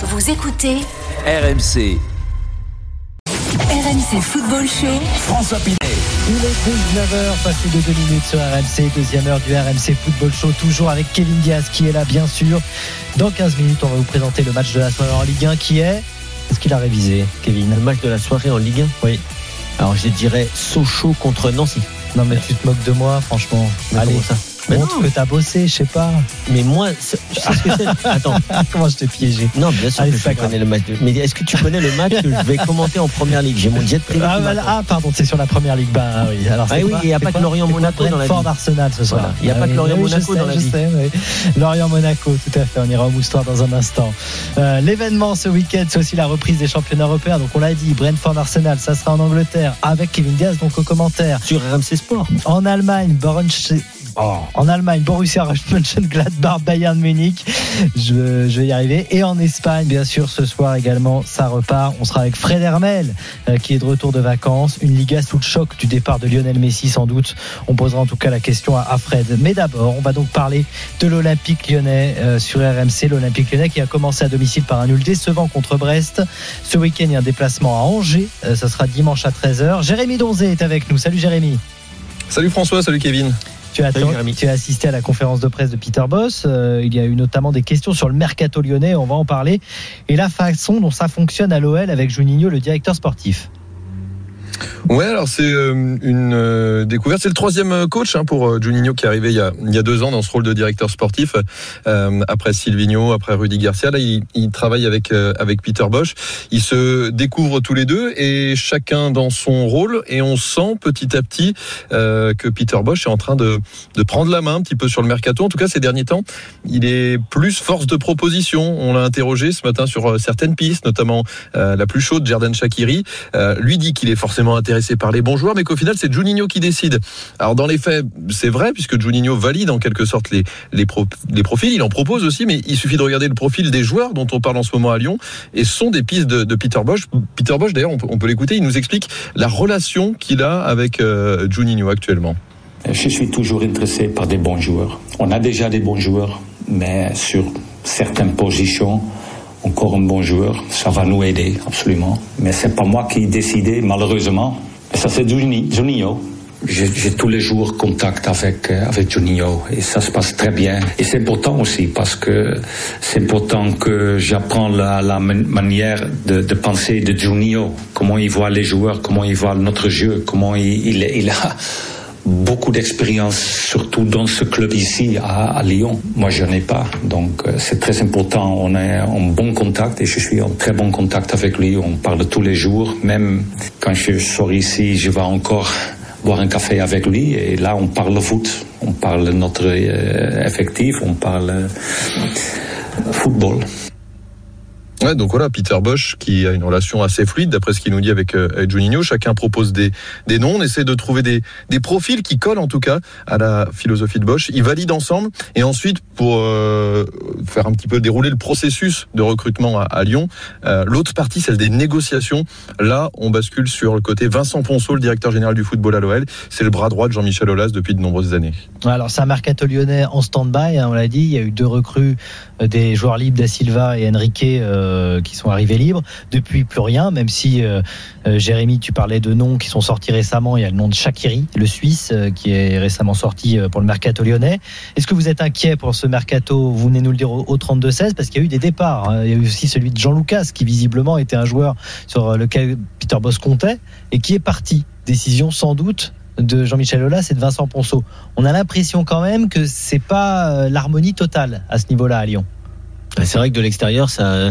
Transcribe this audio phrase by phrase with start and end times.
[0.00, 0.76] Vous écoutez
[1.26, 1.98] RMC.
[3.68, 4.86] RMC Football Show.
[5.16, 5.76] François Pinet.
[6.28, 10.52] Il est 19h, passé de 2 minutes sur RMC, deuxième heure du RMC Football Show,
[10.60, 12.60] toujours avec Kevin Diaz qui est là, bien sûr.
[13.16, 15.56] Dans 15 minutes, on va vous présenter le match de la soirée en Ligue 1
[15.56, 16.04] qui est.
[16.48, 17.68] Est-ce qu'il a révisé, Kevin?
[17.74, 19.18] Le match de la soirée en Ligue 1 Oui.
[19.80, 21.80] Alors je dirais Sochaux contre Nancy.
[22.14, 23.68] Non, mais tu te moques de moi, franchement.
[23.92, 24.36] Mais Allez, comment ça?
[24.68, 25.02] Mais montre non.
[25.02, 26.10] que t'as bossé, je sais pas.
[26.50, 27.86] Mais moi, c'est- je sais ce que c'est?
[28.08, 28.34] Attends.
[28.72, 29.48] Comment je t'ai piégé?
[29.56, 30.46] Non, bien sûr Allez, que c'est je pas grave.
[30.46, 30.82] connais le match.
[31.00, 33.56] Mais est-ce que tu connais le match que je vais commenter en première ligue?
[33.56, 34.24] J'ai mon jet privé.
[34.28, 34.62] ah, qui voilà.
[34.62, 34.78] m'attend.
[34.78, 35.90] ah, pardon, c'est sur la première ligue.
[35.92, 36.48] Bah ah oui.
[36.48, 38.18] Alors, Ah c'est oui, quoi il y a C'est pas que quoi Lorient-Monaco C'est dans
[38.18, 38.48] la Brentford.
[38.50, 39.20] Arsenal ce soir.
[39.20, 39.34] Voilà.
[39.42, 41.20] Il y a pas que oui, oui, je dans la sais, oui.
[41.56, 42.80] Lorient-Monaco, tout à fait.
[42.80, 44.12] On ira au moustoir dans un instant.
[44.58, 47.38] Euh, L'événement ce week-end, c'est aussi la reprise des championnats européens.
[47.38, 51.40] Donc, on l'a dit, Brentford-Arsenal, ça sera en Angleterre avec Kevin Diaz, donc au commentaire.
[51.44, 52.26] Sur RMC Sport.
[52.44, 53.80] En Allemagne, Borussia-
[54.20, 57.44] oh, en Allemagne, Borussia Mönchengladbach, Bayern Munich.
[57.96, 58.14] Je,
[58.46, 59.06] vais y arriver.
[59.10, 61.94] Et en Espagne, bien sûr, ce soir également, ça repart.
[62.00, 63.14] On sera avec Fred Hermel,
[63.48, 64.78] euh, qui est de retour de vacances.
[64.80, 67.36] Une Liga sous le choc du départ de Lionel Messi, sans doute.
[67.66, 69.38] On posera en tout cas la question à, à Fred.
[69.40, 70.64] Mais d'abord, on va donc parler
[71.00, 73.08] de l'Olympique lyonnais euh, sur RMC.
[73.10, 76.22] L'Olympique lyonnais qui a commencé à domicile par un nul décevant contre Brest.
[76.64, 78.28] Ce week-end, il y a un déplacement à Angers.
[78.44, 79.82] Euh, ça sera dimanche à 13h.
[79.82, 80.98] Jérémy Donzé est avec nous.
[80.98, 81.58] Salut Jérémy.
[82.28, 83.32] Salut François, salut Kevin.
[83.78, 84.34] Tu as, Salut, Jérémy.
[84.34, 86.42] tu as assisté à la conférence de presse de Peter Boss.
[86.44, 88.96] Euh, il y a eu notamment des questions sur le mercato lyonnais.
[88.96, 89.60] On va en parler.
[90.08, 93.52] Et la façon dont ça fonctionne à l'OL avec Juninho, le directeur sportif.
[94.88, 97.20] Ouais, alors c'est euh, une euh, découverte.
[97.22, 100.02] C'est le troisième euh, coach hein, pour Juninho qui est arrivé il y, a, deux
[100.02, 101.34] ans dans ce rôle de directeur sportif.
[101.84, 106.14] Après Silvino, après Rudy Garcia, là il, il travaille avec Peter Bosch.
[106.50, 110.02] Ils se découvrent tous les deux et chacun dans son rôle.
[110.06, 111.54] Et on sent petit à petit
[111.90, 113.60] que Peter Bosch est en train de
[114.06, 115.44] prendre la main un petit peu sur le mercato.
[115.44, 116.22] En tout cas, ces derniers temps,
[116.64, 118.80] il est plus force de proposition.
[118.80, 123.04] On l'a interrogé ce matin sur certaines pistes, notamment la plus chaude, Jordan Shakiri.
[123.58, 126.46] Lui dit qu'il est forcément intéressé par les bons joueurs, mais qu'au final c'est Juninho
[126.46, 126.98] qui décide.
[127.38, 131.06] Alors dans les faits, c'est vrai puisque Juninho valide en quelque sorte les les, pro-
[131.30, 134.14] les profils, il en propose aussi, mais il suffit de regarder le profil des joueurs
[134.14, 135.18] dont on parle en ce moment à Lyon,
[135.54, 137.06] et ce sont des pistes de, Peter Bosch.
[137.36, 140.60] Peter Bosch d'ailleurs, on peut, on peut l'écouter, il nous explique la relation qu'il a
[140.62, 142.36] avec euh, Juninho actuellement.
[142.90, 145.00] Je suis toujours intéressé par des bons joueurs.
[145.18, 147.44] On a déjà des bons joueurs, mais sur
[147.84, 149.00] certaines positions,
[149.64, 152.18] encore un bon joueur, ça va nous aider absolument.
[152.38, 154.58] Mais c'est pas moi qui ai décidé, malheureusement.
[154.94, 156.20] Et ça c'est Juni- Juninho.
[156.66, 160.80] J'ai tous les jours contact avec euh, avec Juninho et ça se passe très bien.
[160.98, 162.54] Et c'est important aussi parce que
[163.00, 168.28] c'est important que j'apprends la, la man- manière de, de penser de Juninho, comment il
[168.30, 171.54] voit les joueurs, comment il voit notre jeu, comment il, il, il a
[172.28, 176.00] beaucoup d'expérience, surtout dans ce club ici à, Lyon.
[176.14, 176.84] Moi, je n'ai pas.
[177.04, 178.54] Donc, euh, c'est très important.
[178.58, 181.76] On est en bon contact et je suis en très bon contact avec lui.
[181.76, 182.94] On parle tous les jours.
[183.02, 183.44] Même
[183.80, 185.70] quand je sors ici, je vais encore
[186.24, 187.34] boire un café avec lui.
[187.34, 188.66] Et là, on parle foot.
[188.80, 190.96] On parle notre euh, effectif.
[191.02, 191.68] On parle euh,
[193.12, 193.64] football.
[195.02, 198.00] Ouais, donc voilà, Peter Bosch qui a une relation assez fluide d'après ce qu'il nous
[198.00, 199.02] dit avec, euh, Juninho.
[199.02, 199.92] Chacun propose des,
[200.26, 203.38] des noms, on essaie de trouver des, des profils qui collent en tout cas à
[203.38, 204.50] la philosophie de Bosch.
[204.52, 207.04] Ils valident ensemble et ensuite pour euh,
[207.46, 210.26] faire un petit peu dérouler le processus de recrutement à, Lyon,
[210.64, 212.44] euh, l'autre partie, celle des négociations.
[212.80, 216.24] Là, on bascule sur le côté Vincent Ponceau, le directeur général du football à l'OL.
[216.50, 218.52] C'est le bras droit de Jean-Michel Aulas depuis de nombreuses années.
[218.84, 220.78] Alors, c'est un mercato lyonnais en stand-by.
[220.78, 221.20] hein, on l'a dit.
[221.20, 222.16] Il y a eu deux recrues
[222.60, 226.02] des joueurs libres, Da Silva et Enrique, euh, qui sont arrivés libres.
[226.30, 227.82] Depuis, plus rien, même si, euh,
[228.26, 230.56] euh, Jérémy, tu parlais de noms qui sont sortis récemment.
[230.56, 233.68] Il y a le nom de Shakiri, le Suisse, euh, qui est récemment sorti euh,
[233.68, 234.58] pour le mercato lyonnais.
[234.96, 236.70] Est-ce que vous êtes inquiet pour ce mercato?
[236.70, 239.08] Vous venez nous le dire au, au 32-16 parce qu'il y a eu des départs.
[239.10, 239.24] hein.
[239.24, 241.74] Il y a eu aussi celui de Jean Lucas, qui visiblement était un joueur
[242.06, 243.78] sur lequel Peter Boss comptait
[244.12, 244.84] et qui est parti.
[245.06, 248.04] Décision sans doute de Jean-Michel Aulas et de Vincent Ponceau.
[248.36, 252.26] On a l'impression quand même que c'est pas euh, l'harmonie totale à ce niveau-là à
[252.26, 252.44] Lyon.
[253.16, 254.50] Bah, C'est vrai que de l'extérieur, ça,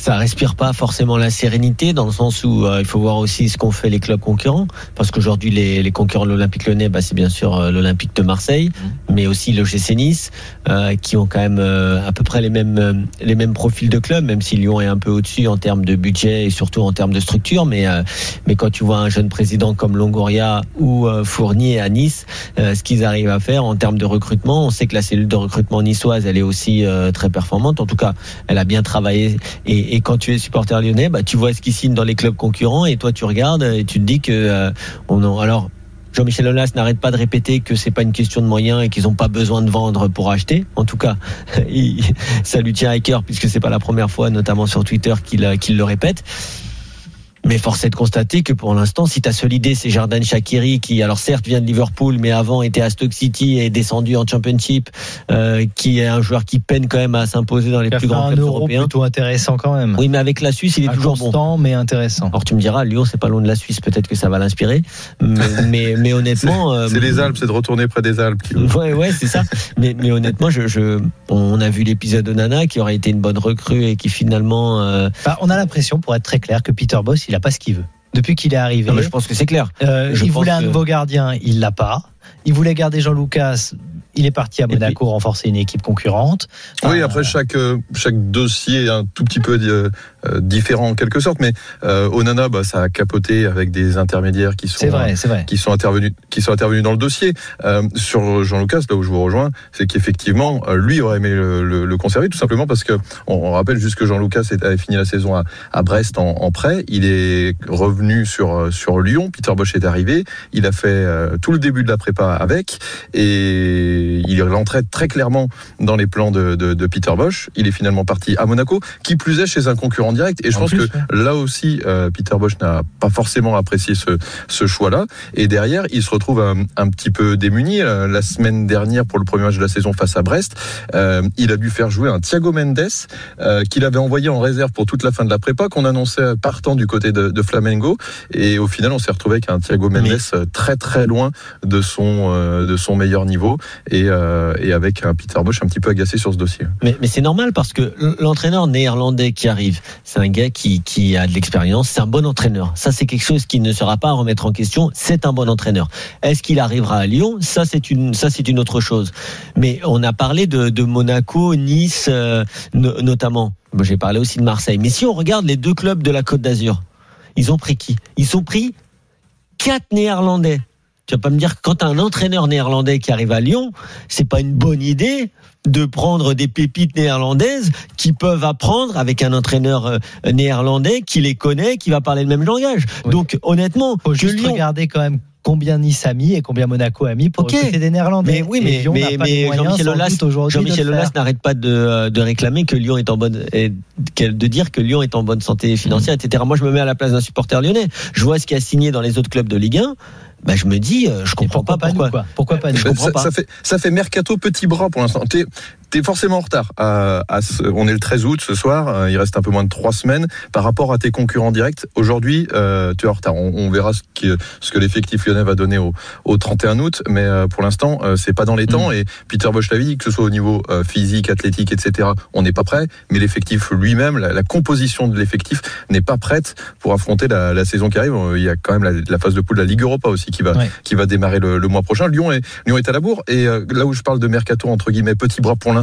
[0.00, 3.50] ça respire pas forcément la sérénité dans le sens où euh, il faut voir aussi
[3.50, 7.02] ce qu'ont fait les clubs concurrents parce qu'aujourd'hui les, les concurrents de l'Olympique Lyonnais bah,
[7.02, 8.70] c'est bien sûr euh, l'Olympique de Marseille
[9.10, 10.30] mais aussi le GC Nice
[10.68, 13.98] euh, qui ont quand même euh, à peu près les mêmes les mêmes profils de
[13.98, 16.92] clubs même si Lyon est un peu au-dessus en termes de budget et surtout en
[16.92, 17.66] termes de structure.
[17.66, 18.02] Mais euh,
[18.46, 22.26] mais quand tu vois un jeune président comme Longoria ou Fournier à Nice
[22.58, 25.28] euh, ce qu'ils arrivent à faire en termes de recrutement on sait que la cellule
[25.28, 27.80] de recrutement niçoise elle est aussi euh, très performante.
[27.80, 28.14] En tout cas
[28.46, 29.36] elle a bien travaillé
[29.66, 32.14] et, et quand tu es supporter lyonnais, bah, tu vois ce qu'ils signent dans les
[32.14, 34.70] clubs concurrents et toi tu regardes et tu te dis que euh,
[35.08, 35.68] on en, alors
[36.12, 39.04] Jean-Michel Aulas n'arrête pas de répéter que c'est pas une question de moyens et qu'ils
[39.04, 40.64] n'ont pas besoin de vendre pour acheter.
[40.74, 41.16] En tout cas,
[42.42, 45.58] ça lui tient à cœur puisque c'est pas la première fois, notamment sur Twitter, qu'il
[45.58, 46.24] qu'il le répète.
[47.44, 50.78] Mais force est de constater que pour l'instant, si tu as solidé c'est Jordan Shakiri
[50.80, 54.14] qui, alors certes, vient de Liverpool, mais avant était à Stoke City et est descendu
[54.16, 54.90] en Championship,
[55.30, 58.08] euh, qui est un joueur qui peine quand même à s'imposer dans les Il plus
[58.08, 58.80] grands un clubs euro européens.
[58.82, 59.96] plutôt intéressant quand même.
[59.98, 61.28] Oui, mais avec la Suisse, il est toujours bon.
[61.28, 62.28] Inconstant, mais intéressant.
[62.28, 64.38] Alors tu me diras, Lyon, c'est pas loin de la Suisse, peut-être que ça va
[64.38, 64.82] l'inspirer.
[65.22, 65.38] Mais,
[65.68, 66.74] mais, mais honnêtement.
[66.74, 68.42] euh, C'est les Alpes, c'est de retourner près des Alpes.
[68.76, 69.42] Ouais, ouais, c'est ça.
[69.78, 71.00] Mais, mais honnêtement, je, je,
[71.30, 74.82] on a vu l'épisode de Nana qui aurait été une bonne recrue et qui finalement.
[74.82, 77.50] euh, Bah, on a l'impression, pour être très clair, que Peter Boss, il a pas
[77.50, 77.84] ce qu'il veut.
[78.12, 79.70] Depuis qu'il est arrivé, non, mais je pense que c'est clair.
[79.82, 82.02] euh, il voulait un nouveau gardien, il l'a pas.
[82.44, 83.72] Il voulait garder Jean Lucas,
[84.14, 86.48] il est parti à puis- Monaco renforcer une équipe concurrente.
[86.82, 89.88] Oui, Enfin, après chaque euh, chaque dossier est un tout petit peu euh,
[90.26, 91.52] euh, différent en quelque sorte, mais
[91.84, 95.44] euh, Onana, bah, ça a capoté avec des intermédiaires qui sont vrai, vrai.
[95.46, 97.32] qui sont intervenus qui sont intervenus dans le dossier.
[97.64, 101.30] Euh, sur Jean Lucas, là où je vous rejoins, c'est qu'effectivement, euh, lui aurait aimé
[101.30, 102.94] le, le- le conserver, tout simplement parce que
[103.26, 106.28] on, on rappelle juste que Jean Lucas avait fini la saison à, à Brest en,
[106.30, 106.84] en prêt.
[106.88, 109.30] Il est revenu sur euh, sur Lyon.
[109.30, 110.24] Peter Bosch est arrivé.
[110.52, 112.78] Il a fait euh, tout le début de la prépa avec
[113.14, 113.89] et
[114.32, 115.48] il rentrait très clairement
[115.80, 117.50] dans les plans de, de, de Peter Bosch.
[117.56, 120.44] Il est finalement parti à Monaco, qui plus est chez un concurrent direct.
[120.44, 121.22] Et je En pense plus, que ouais.
[121.24, 124.18] là aussi, euh, Peter Bosch n'a pas forcément apprécié ce,
[124.48, 125.06] ce choix-là.
[125.34, 127.80] Et derrière, il se retrouve un, un petit peu démuni.
[127.82, 130.54] Euh, La semaine dernière, pour le premier match de la saison face à Brest,
[130.94, 132.88] euh, il a dû faire jouer un Thiago Mendes
[133.70, 136.74] qu'il avait envoyé en réserve pour toute la fin de la prépa, qu'on annonçait partant
[136.74, 137.96] du côté de, de Flamengo.
[138.32, 141.30] Et au final, on s'est retrouvé avec un Thiago Mendes Mais- très très loin
[141.64, 142.10] de son
[142.66, 143.58] de son meilleur niveau
[143.90, 146.66] et, euh, et avec un Peter Bosch un petit peu agacé sur ce dossier.
[146.82, 151.32] Mais, c'est normal parce que l'entraîneur néerlandais qui arrive, c'est un gars qui, a de
[151.32, 152.72] l'expérience, c'est un bon entraîneur.
[152.74, 154.90] Ça, c'est quelque chose qui ne sera pas à remettre en question.
[154.92, 155.88] C'est un bon entraîneur.
[156.22, 157.38] Est-ce qu'il arrivera à Lyon?
[157.40, 158.12] Ça, c'est une,
[158.48, 159.12] une autre chose.
[159.56, 162.44] Mais on a parlé de, Monaco, Nice, euh,
[162.74, 163.54] no- notamment.
[163.80, 164.78] J'ai parlé aussi de Marseille.
[164.78, 166.82] Mais si on regarde les deux clubs de la Côte d'Azur,
[167.36, 167.96] ils ont pris qui?
[168.16, 168.74] Ils ont pris
[169.58, 170.60] quatre Néerlandais.
[171.10, 173.72] Tu vas pas me dire que quand un entraîneur néerlandais qui arrive à Lyon,
[174.06, 175.32] c'est pas une bonne idée
[175.66, 179.98] de prendre des pépites néerlandaises qui peuvent apprendre avec un entraîneur euh,
[180.32, 182.84] néerlandais qui les connaît, qui va parler le même langage.
[183.04, 183.10] Oui.
[183.10, 187.06] Donc honnêtement, Faut juste Lyon, regarder quand même combien Nice a mis et combien Monaco
[187.06, 187.52] a mis pour Ok.
[187.52, 188.32] recruter des Néerlandais.
[188.32, 189.88] Mais oui, mais, mais, Jean-Michel
[190.88, 194.80] Aulas, n'arrête pas de, de réclamer que Lyon est en bonne, et de dire que
[194.80, 196.42] Lyon est en bonne santé financière, etc.
[196.46, 197.88] Moi, je me mets à la place d'un supporter lyonnais.
[198.12, 199.94] Je vois ce qui a signé dans les autres clubs de Ligue 1.
[200.42, 202.10] Bah, je me dis, euh, je comprends pourquoi pas pas nous, pourquoi.
[202.10, 202.26] quoi?
[202.34, 202.78] Pourquoi pas nous?
[202.78, 203.22] Je comprends ça, pas.
[203.22, 205.22] ça fait ça fait mercato petit bras pour l'instant.
[205.90, 206.70] T'es es forcément en retard.
[206.76, 208.86] À, à ce- on est le 13 août ce soir.
[208.88, 211.84] euh, Il reste un peu moins de trois semaines par rapport à tes concurrents directs.
[211.96, 213.34] Aujourd'hui, euh, tu es en retard.
[213.34, 215.92] On, on verra ce, qui, ce que l'effectif lyonnais va donner au,
[216.24, 218.92] au 31 août, mais euh, pour l'instant, euh, c'est pas dans les temps.
[218.92, 222.10] Et Peter Bosch l'a dit, que ce soit au niveau euh, physique, athlétique, etc.
[222.34, 222.86] On n'est pas prêt.
[223.10, 225.60] Mais l'effectif lui-même, la, la composition de l'effectif
[225.90, 228.14] n'est pas prête pour affronter la, la saison qui arrive.
[228.36, 230.30] Il y a quand même la, la phase de poule de la Ligue Europa aussi
[230.30, 230.70] qui va Ouais.
[230.84, 232.06] qui va démarrer le, le mois prochain.
[232.08, 233.22] Lyon est, Lyon est à la bourre.
[233.28, 235.79] Et euh, là où je parle de mercato, entre guillemets, petit bras pour l'instant,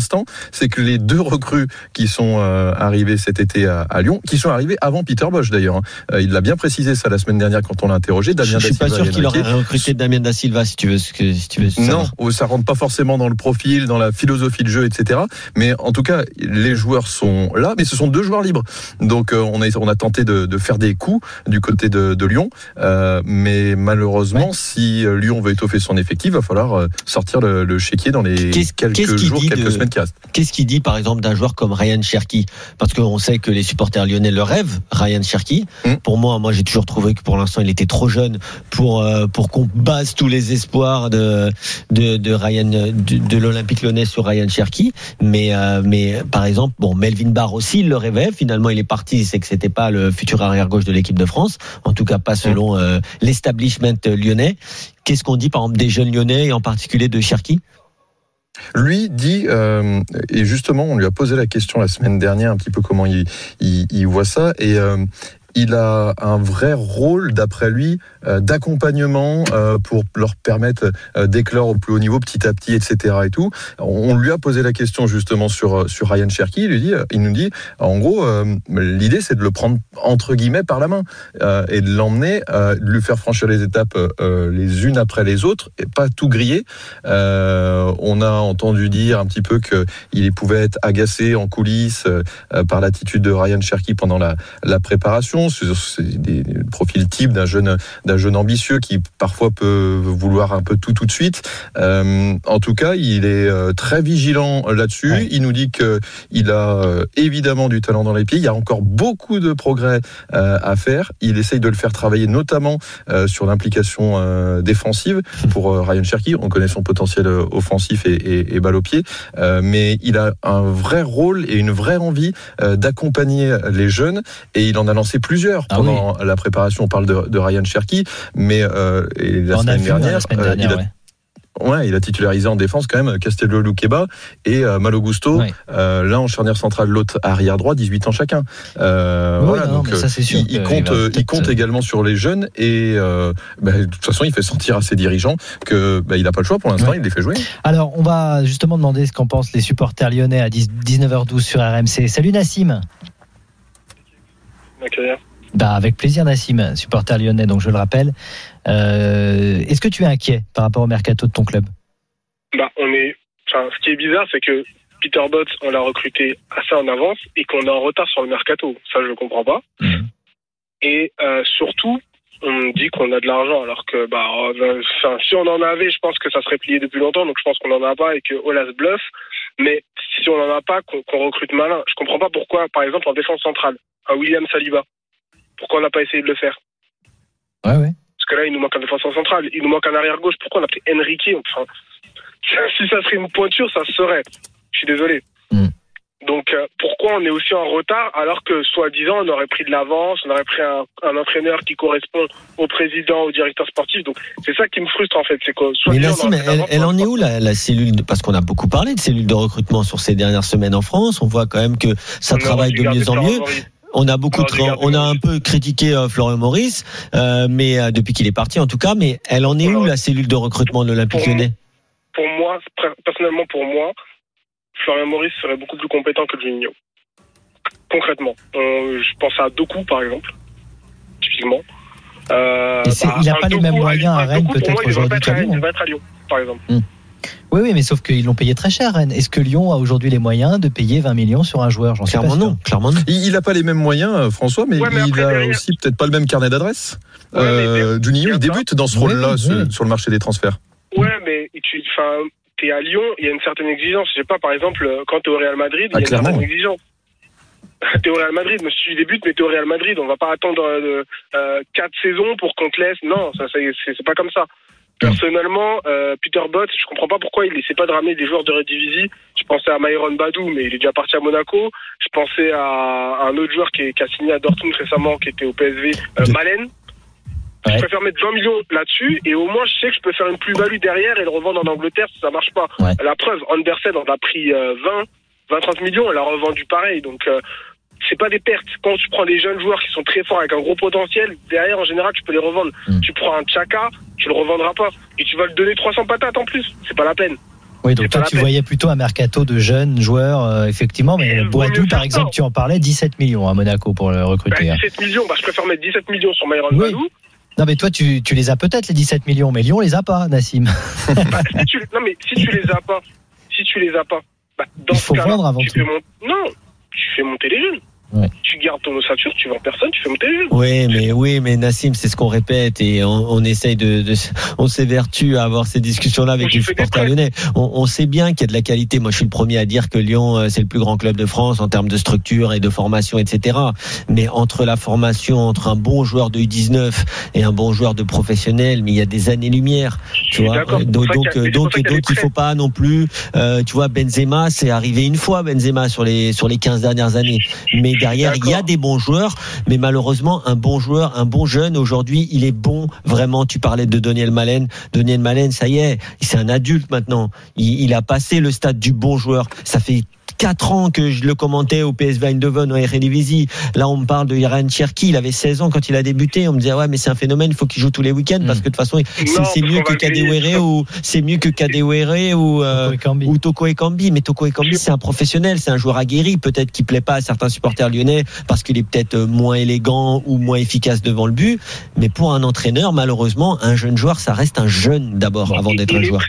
[0.51, 4.37] c'est que les deux recrues qui sont euh, arrivées cet été à, à Lyon, qui
[4.37, 5.77] sont arrivées avant Peter Bosch d'ailleurs.
[5.77, 5.81] hein.
[6.13, 8.31] Euh, il l'a bien précisé ça la semaine dernière quand on l'a interrogé.
[8.31, 10.97] Je, Damien je suis pas sûr qu'il aurait recruté Damien Da Silva si tu veux
[10.97, 12.11] ce que si tu veux Non, savoir.
[12.17, 15.19] oh, ça rentre pas forcément dans le profil, dans la philosophie de jeu, etc.
[15.55, 18.63] Mais en tout cas, les joueurs sont là, mais ce sont deux joueurs libres.
[18.99, 22.13] Donc euh, on a on a tenté de, de faire des coups du côté de,
[22.13, 22.49] de Lyon,
[22.79, 28.11] Euh, mais malheureusement, si Lyon veut étoffer son effectif, va falloir sortir le, le chéquier
[28.11, 29.86] dans les quelques jours, quelques de- semaines
[30.33, 32.45] Qu'est-ce qu'il dit, par exemple, d'un joueur comme Ryan Cherky
[32.77, 35.65] Parce qu'on sait que les supporters lyonnais le rêvent, Ryan Cherky.
[35.85, 35.95] Mm.
[36.03, 38.39] Pour moi, moi, j'ai toujours trouvé que pour l'instant, il était trop jeune
[38.69, 41.51] pour euh, pour qu'on base tous les espoirs de
[41.91, 44.91] de, de Ryan de, de l'Olympique Lyonnais sur Ryan Cherky.
[45.21, 48.29] Mais euh, mais par exemple, bon, Melvin Barr aussi, il le rêvait.
[48.31, 49.25] Finalement, il est parti.
[49.25, 51.57] C'est que c'était pas le futur arrière gauche de l'équipe de France.
[51.83, 54.57] En tout cas, pas selon euh, l'establishment lyonnais.
[55.03, 57.61] Qu'est-ce qu'on dit, par exemple, des jeunes lyonnais et en particulier de Cherky
[58.75, 62.57] Lui dit, euh, et justement, on lui a posé la question la semaine dernière, un
[62.57, 64.97] petit peu comment il, voit ça, et euh,
[65.57, 67.97] il a un vrai rôle, d'après lui,
[68.27, 72.75] euh, d'accompagnement euh, pour leur permettre euh, d'éclore au plus haut niveau petit à petit,
[72.75, 73.15] etc.
[73.25, 73.49] Et tout.
[73.79, 76.69] On lui a posé la question justement sur Ryan Cherky.
[77.11, 77.49] Il nous dit,
[77.79, 78.23] en gros,
[78.69, 81.03] l'idée c'est de le prendre entre guillemets par la main
[81.69, 85.85] et de l'emmener, de lui faire franchir les étapes les unes après les autres, et
[85.85, 86.65] pas tout griller.
[87.03, 92.07] On a entendu dire un petit peu que il pouvait être agacé en coulisses
[92.67, 95.46] par l'attitude de Ryan Cherky pendant la préparation.
[95.49, 100.61] C'est c'est des profils types d'un jeune, d'un jeune ambitieux qui parfois peut vouloir un
[100.61, 101.41] peu tout tout de suite.
[101.77, 105.11] Euh, en tout cas, il est euh, très vigilant là-dessus.
[105.11, 105.27] Ouais.
[105.31, 105.99] Il nous dit que
[106.31, 108.37] il a euh, évidemment du talent dans les pieds.
[108.37, 110.01] Il y a encore beaucoup de progrès
[110.33, 111.11] euh, à faire.
[111.21, 113.97] Il essaye de le faire travailler, notamment euh, sur l'implication
[114.61, 116.35] défensive pour euh, Ryan Cherky.
[116.35, 119.03] On connaît son potentiel offensif et, et, et balle au pied,
[119.61, 124.21] mais il a un vrai rôle et une vraie envie d'accompagner les jeunes.
[124.55, 126.85] Et il en a lancé plusieurs Ah pendant la préparation.
[126.85, 128.05] On parle de, de Ryan Cherky,
[128.35, 130.89] mais euh, et la semaine dernière, la semaine euh, dernière, il a ouais.
[131.59, 134.05] Ouais, il a titularisé en défense quand même Castello Luqueba
[134.45, 135.37] et euh, Malo Gusto.
[135.37, 135.53] Ouais.
[135.71, 138.43] Euh, L'un en charnière centrale, l'autre arrière droit, 18 ans chacun.
[138.79, 141.25] Euh, Oui, voilà, non, donc ça, c'est sûr il, compte, il va euh, il peut-être,
[141.25, 144.77] compte euh, également sur les jeunes et euh, bah, de toute façon, il fait sentir
[144.77, 146.91] à ses dirigeants que bah, il n'a pas le choix pour l'instant.
[146.91, 146.97] Ouais.
[146.97, 147.35] Il les fait jouer.
[147.63, 151.59] Alors, on va justement demander ce qu'en pensent les supporters lyonnais à 10 19h12 sur
[151.59, 152.07] RMC.
[152.07, 152.81] Salut Nassim.
[155.53, 158.11] Bah, avec plaisir Nassim, supporter lyonnais, donc je le rappelle.
[158.67, 161.65] Euh, Est-ce que tu es inquiet par rapport au mercato de ton club?
[162.57, 163.15] Bah, on est.
[163.47, 164.63] Enfin, ce qui est bizarre, c'est que
[165.01, 168.29] Peter Bott, on l'a recruté assez en avance et qu'on est en retard sur le
[168.29, 168.75] mercato.
[168.91, 169.61] Ça, je comprends pas.
[169.79, 170.07] Mhm.
[170.81, 171.99] Et euh, surtout,
[172.41, 174.27] on dit qu'on a de l'argent, alors que, bah,
[175.27, 177.25] si on en avait, je pense que ça serait plié depuis longtemps.
[177.25, 179.01] Donc, je pense qu'on en a pas et que Olas bluffe.
[179.59, 179.83] Mais
[180.21, 181.83] si on en a pas, qu'on recrute malin.
[181.87, 183.77] Je comprends pas pourquoi, par exemple, en défense centrale,
[184.09, 184.83] un William Saliba,
[185.57, 186.57] pourquoi on n'a pas essayé de le faire?
[187.65, 187.91] Ouais, ouais.
[188.17, 190.35] Parce que là, il nous manque un défenseur central, il nous manque un arrière gauche.
[190.39, 191.29] Pourquoi on a pris Enrique?
[191.33, 191.65] Enfin,
[192.77, 194.21] si ça serait une pointure, ça se serait.
[194.71, 195.21] Je suis désolé.
[196.25, 199.69] Donc, euh, pourquoi on est aussi en retard alors que, soi-disant, on aurait pris de
[199.69, 202.25] l'avance, on aurait pris un, un entraîneur qui correspond
[202.57, 204.03] au président, au directeur sportif.
[204.03, 205.37] Donc, c'est ça qui me frustre en fait.
[205.45, 208.23] C'est que, Mais on aurait pris elle, en est où la, la cellule de- Parce
[208.23, 211.21] qu'on a beaucoup parlé de cellule de recrutement sur ces dernières semaines en France.
[211.21, 213.39] On voit quand même que ça on travaille de mieux en mieux.
[213.93, 214.41] On a beaucoup,
[214.81, 216.83] On de- a un peu critiqué euh, Florian Maurice,
[217.15, 218.95] euh, mais euh, depuis qu'il est parti en tout cas.
[218.95, 221.51] Mais elle en est où la cellule de recrutement de l'Olympique Lyonnais?
[222.13, 222.57] Pour moi,
[223.05, 223.91] personnellement, pour moi,
[224.83, 226.71] Florian Maurice serait beaucoup plus compétent que Juninho.
[227.91, 228.35] Concrètement.
[228.53, 230.33] Je pense à Doku, par exemple.
[231.21, 231.61] Typiquement.
[232.31, 235.49] Euh, c'est- il a un pas les mêmes moyens à Rennes, peut-être, aujourd'hui qu'à Lyon.
[235.51, 236.61] Il devrait être à Lyon, par exemple.
[237.51, 239.11] Oui, oui, mais sauf qu'ils l'ont payé très cher, Rennes.
[239.13, 241.95] Est-ce que Lyon a aujourd'hui les moyens de payer 20 millions sur un joueur?
[241.95, 242.99] J'en pas Clairement non, clairement non.
[243.07, 245.49] Il n'a pas les mêmes moyens, euh, François, mais, Ouais, mais il après, a derrière-
[245.49, 246.99] aussi peut-être pas le même carnet d'adresse.
[247.33, 249.71] Ouais, euh, Juninho, il débute dans ce rôle-là oui, ce- oui.
[249.71, 250.59] sur le marché des transferts.
[250.97, 251.81] Ouais, mais tu,
[252.57, 254.09] t'es à Lyon, il y a une certaine exigence.
[254.15, 256.05] Je sais pas, par exemple, quand t'es au Real Madrid, il Ah, y a une
[256.07, 256.79] clairement, certaine exigence.
[258.03, 260.17] t'es au Real Madrid, mais si tu débutes, mais t'es au Real Madrid, on va
[260.17, 261.03] pas attendre euh,
[261.35, 262.97] euh, quatre saisons pour qu'on te laisse.
[263.03, 264.45] Non, ça, c'est, c'est pas comme ça.
[264.99, 268.43] Personnellement, euh, Peter Bott, je comprends pas pourquoi il essaie pas de ramener des joueurs
[268.43, 269.11] de Redivisie.
[269.39, 271.69] Je pensais à Myron Badou, mais il est déjà parti à Monaco.
[271.99, 275.29] Je pensais à un autre joueur qui, est- qui a signé à Dortmund récemment, qui
[275.29, 276.67] était au PSV, euh, Malen.
[277.65, 277.73] Ouais.
[277.73, 280.27] Je préfère mettre 20 millions là-dessus et au moins je sais que je peux faire
[280.27, 282.67] une plus-value derrière et le revendre en Angleterre si ça marche pas.
[282.79, 282.93] Ouais.
[283.03, 284.75] La preuve, Andersen, on a pris euh,
[285.49, 287.01] 20, 20, 30 millions, on l'a revendu pareil.
[287.01, 287.41] Donc euh,
[288.07, 288.63] c'est pas des pertes.
[288.83, 291.79] Quand tu prends des jeunes joueurs qui sont très forts avec un gros potentiel, derrière
[291.79, 292.71] en général tu peux les revendre.
[292.87, 292.99] Mm.
[293.01, 296.37] Tu prends un Chaka, tu le revendras pas et tu vas le donner 300 patates
[296.37, 296.65] en plus.
[296.87, 297.35] C'est pas la peine.
[297.83, 298.39] Oui, donc toi, tu peine.
[298.41, 301.17] voyais plutôt un mercato de jeunes joueurs, euh, effectivement.
[301.17, 304.69] Mais Boadou, par exemple, tu en parlais, 17 millions à Monaco pour le Bah, recruter.
[304.71, 304.75] hein.
[304.81, 306.93] 17 millions, bah, je préfère mettre 17 millions sur Myron Oui.
[307.57, 310.03] Non, mais toi, tu, tu les as peut-être, les 17 millions, mais Lyon les a
[310.03, 310.65] pas, Nassim.
[311.31, 312.99] Bah, si tu, non mais si tu les as pas,
[313.55, 314.19] si tu les as pas,
[314.57, 315.73] bah, dans Il ce faut cas-là, vendre avant tu tout.
[315.79, 316.45] fais mon- Non,
[316.91, 317.79] tu fais monter les jeunes.
[318.13, 318.29] Ouais.
[318.43, 320.47] Tu gardes ton ossature, tu vends personne, tu fais monter les.
[320.49, 324.13] Oui, mais oui, mais Nassim, c'est ce qu'on répète et on, on essaye de, de
[324.57, 327.31] on s'évertue à avoir ces discussions-là avec les supporters lyonnais.
[327.55, 328.99] On, on sait bien qu'il y a de la qualité.
[328.99, 331.17] Moi, je suis le premier à dire que Lyon, euh, c'est le plus grand club
[331.17, 333.57] de France en termes de structure et de formation, etc.
[334.07, 336.93] Mais entre la formation, entre un bon joueur de U19
[337.33, 339.99] et un bon joueur de professionnel, mais il y a des années-lumière.
[340.29, 343.87] Tu vois, donc donc pour donc donc il faut pas non plus, euh, tu vois,
[343.87, 347.39] Benzema, c'est arrivé une fois Benzema sur les sur les 15 dernières années.
[347.73, 349.35] Mais derrière, il y a des bons joueurs,
[349.67, 353.45] mais malheureusement, un bon joueur, un bon jeune aujourd'hui, il est bon vraiment.
[353.45, 357.31] Tu parlais de Daniel Malen, Daniel Malen, ça y est, c'est un adulte maintenant.
[357.55, 359.47] Il, il a passé le stade du bon joueur.
[359.63, 360.03] Ça fait
[360.37, 363.47] quatre ans que je le commentais au PSV Eindhoven, au Eredivisie.
[363.75, 365.09] Là, on me parle de Iran Cherki.
[365.09, 366.47] Il avait 16 ans quand il a débuté.
[366.47, 367.51] On me disait, ouais, mais c'est un phénomène.
[367.51, 369.93] Il faut qu'il joue tous les week-ends parce que de toute façon, c'est mieux que
[369.93, 373.25] Kadewere ou c'est mieux que Kadewere ou, euh, Toko Ekambi.
[373.27, 374.11] ou Toko Ekambi.
[374.11, 376.37] Mais Toko Ekambi, c'est un professionnel, c'est un joueur aguerri.
[376.37, 380.21] Peut-être qu'il plaît pas à certains supporters lyonnais parce qu'il est peut-être euh, moins élégant
[380.25, 381.59] ou moins efficace devant le but.
[381.97, 385.95] Mais pour un entraîneur, malheureusement, un jeune joueur, ça reste un jeune d'abord avant d'être
[385.95, 386.21] un joueur.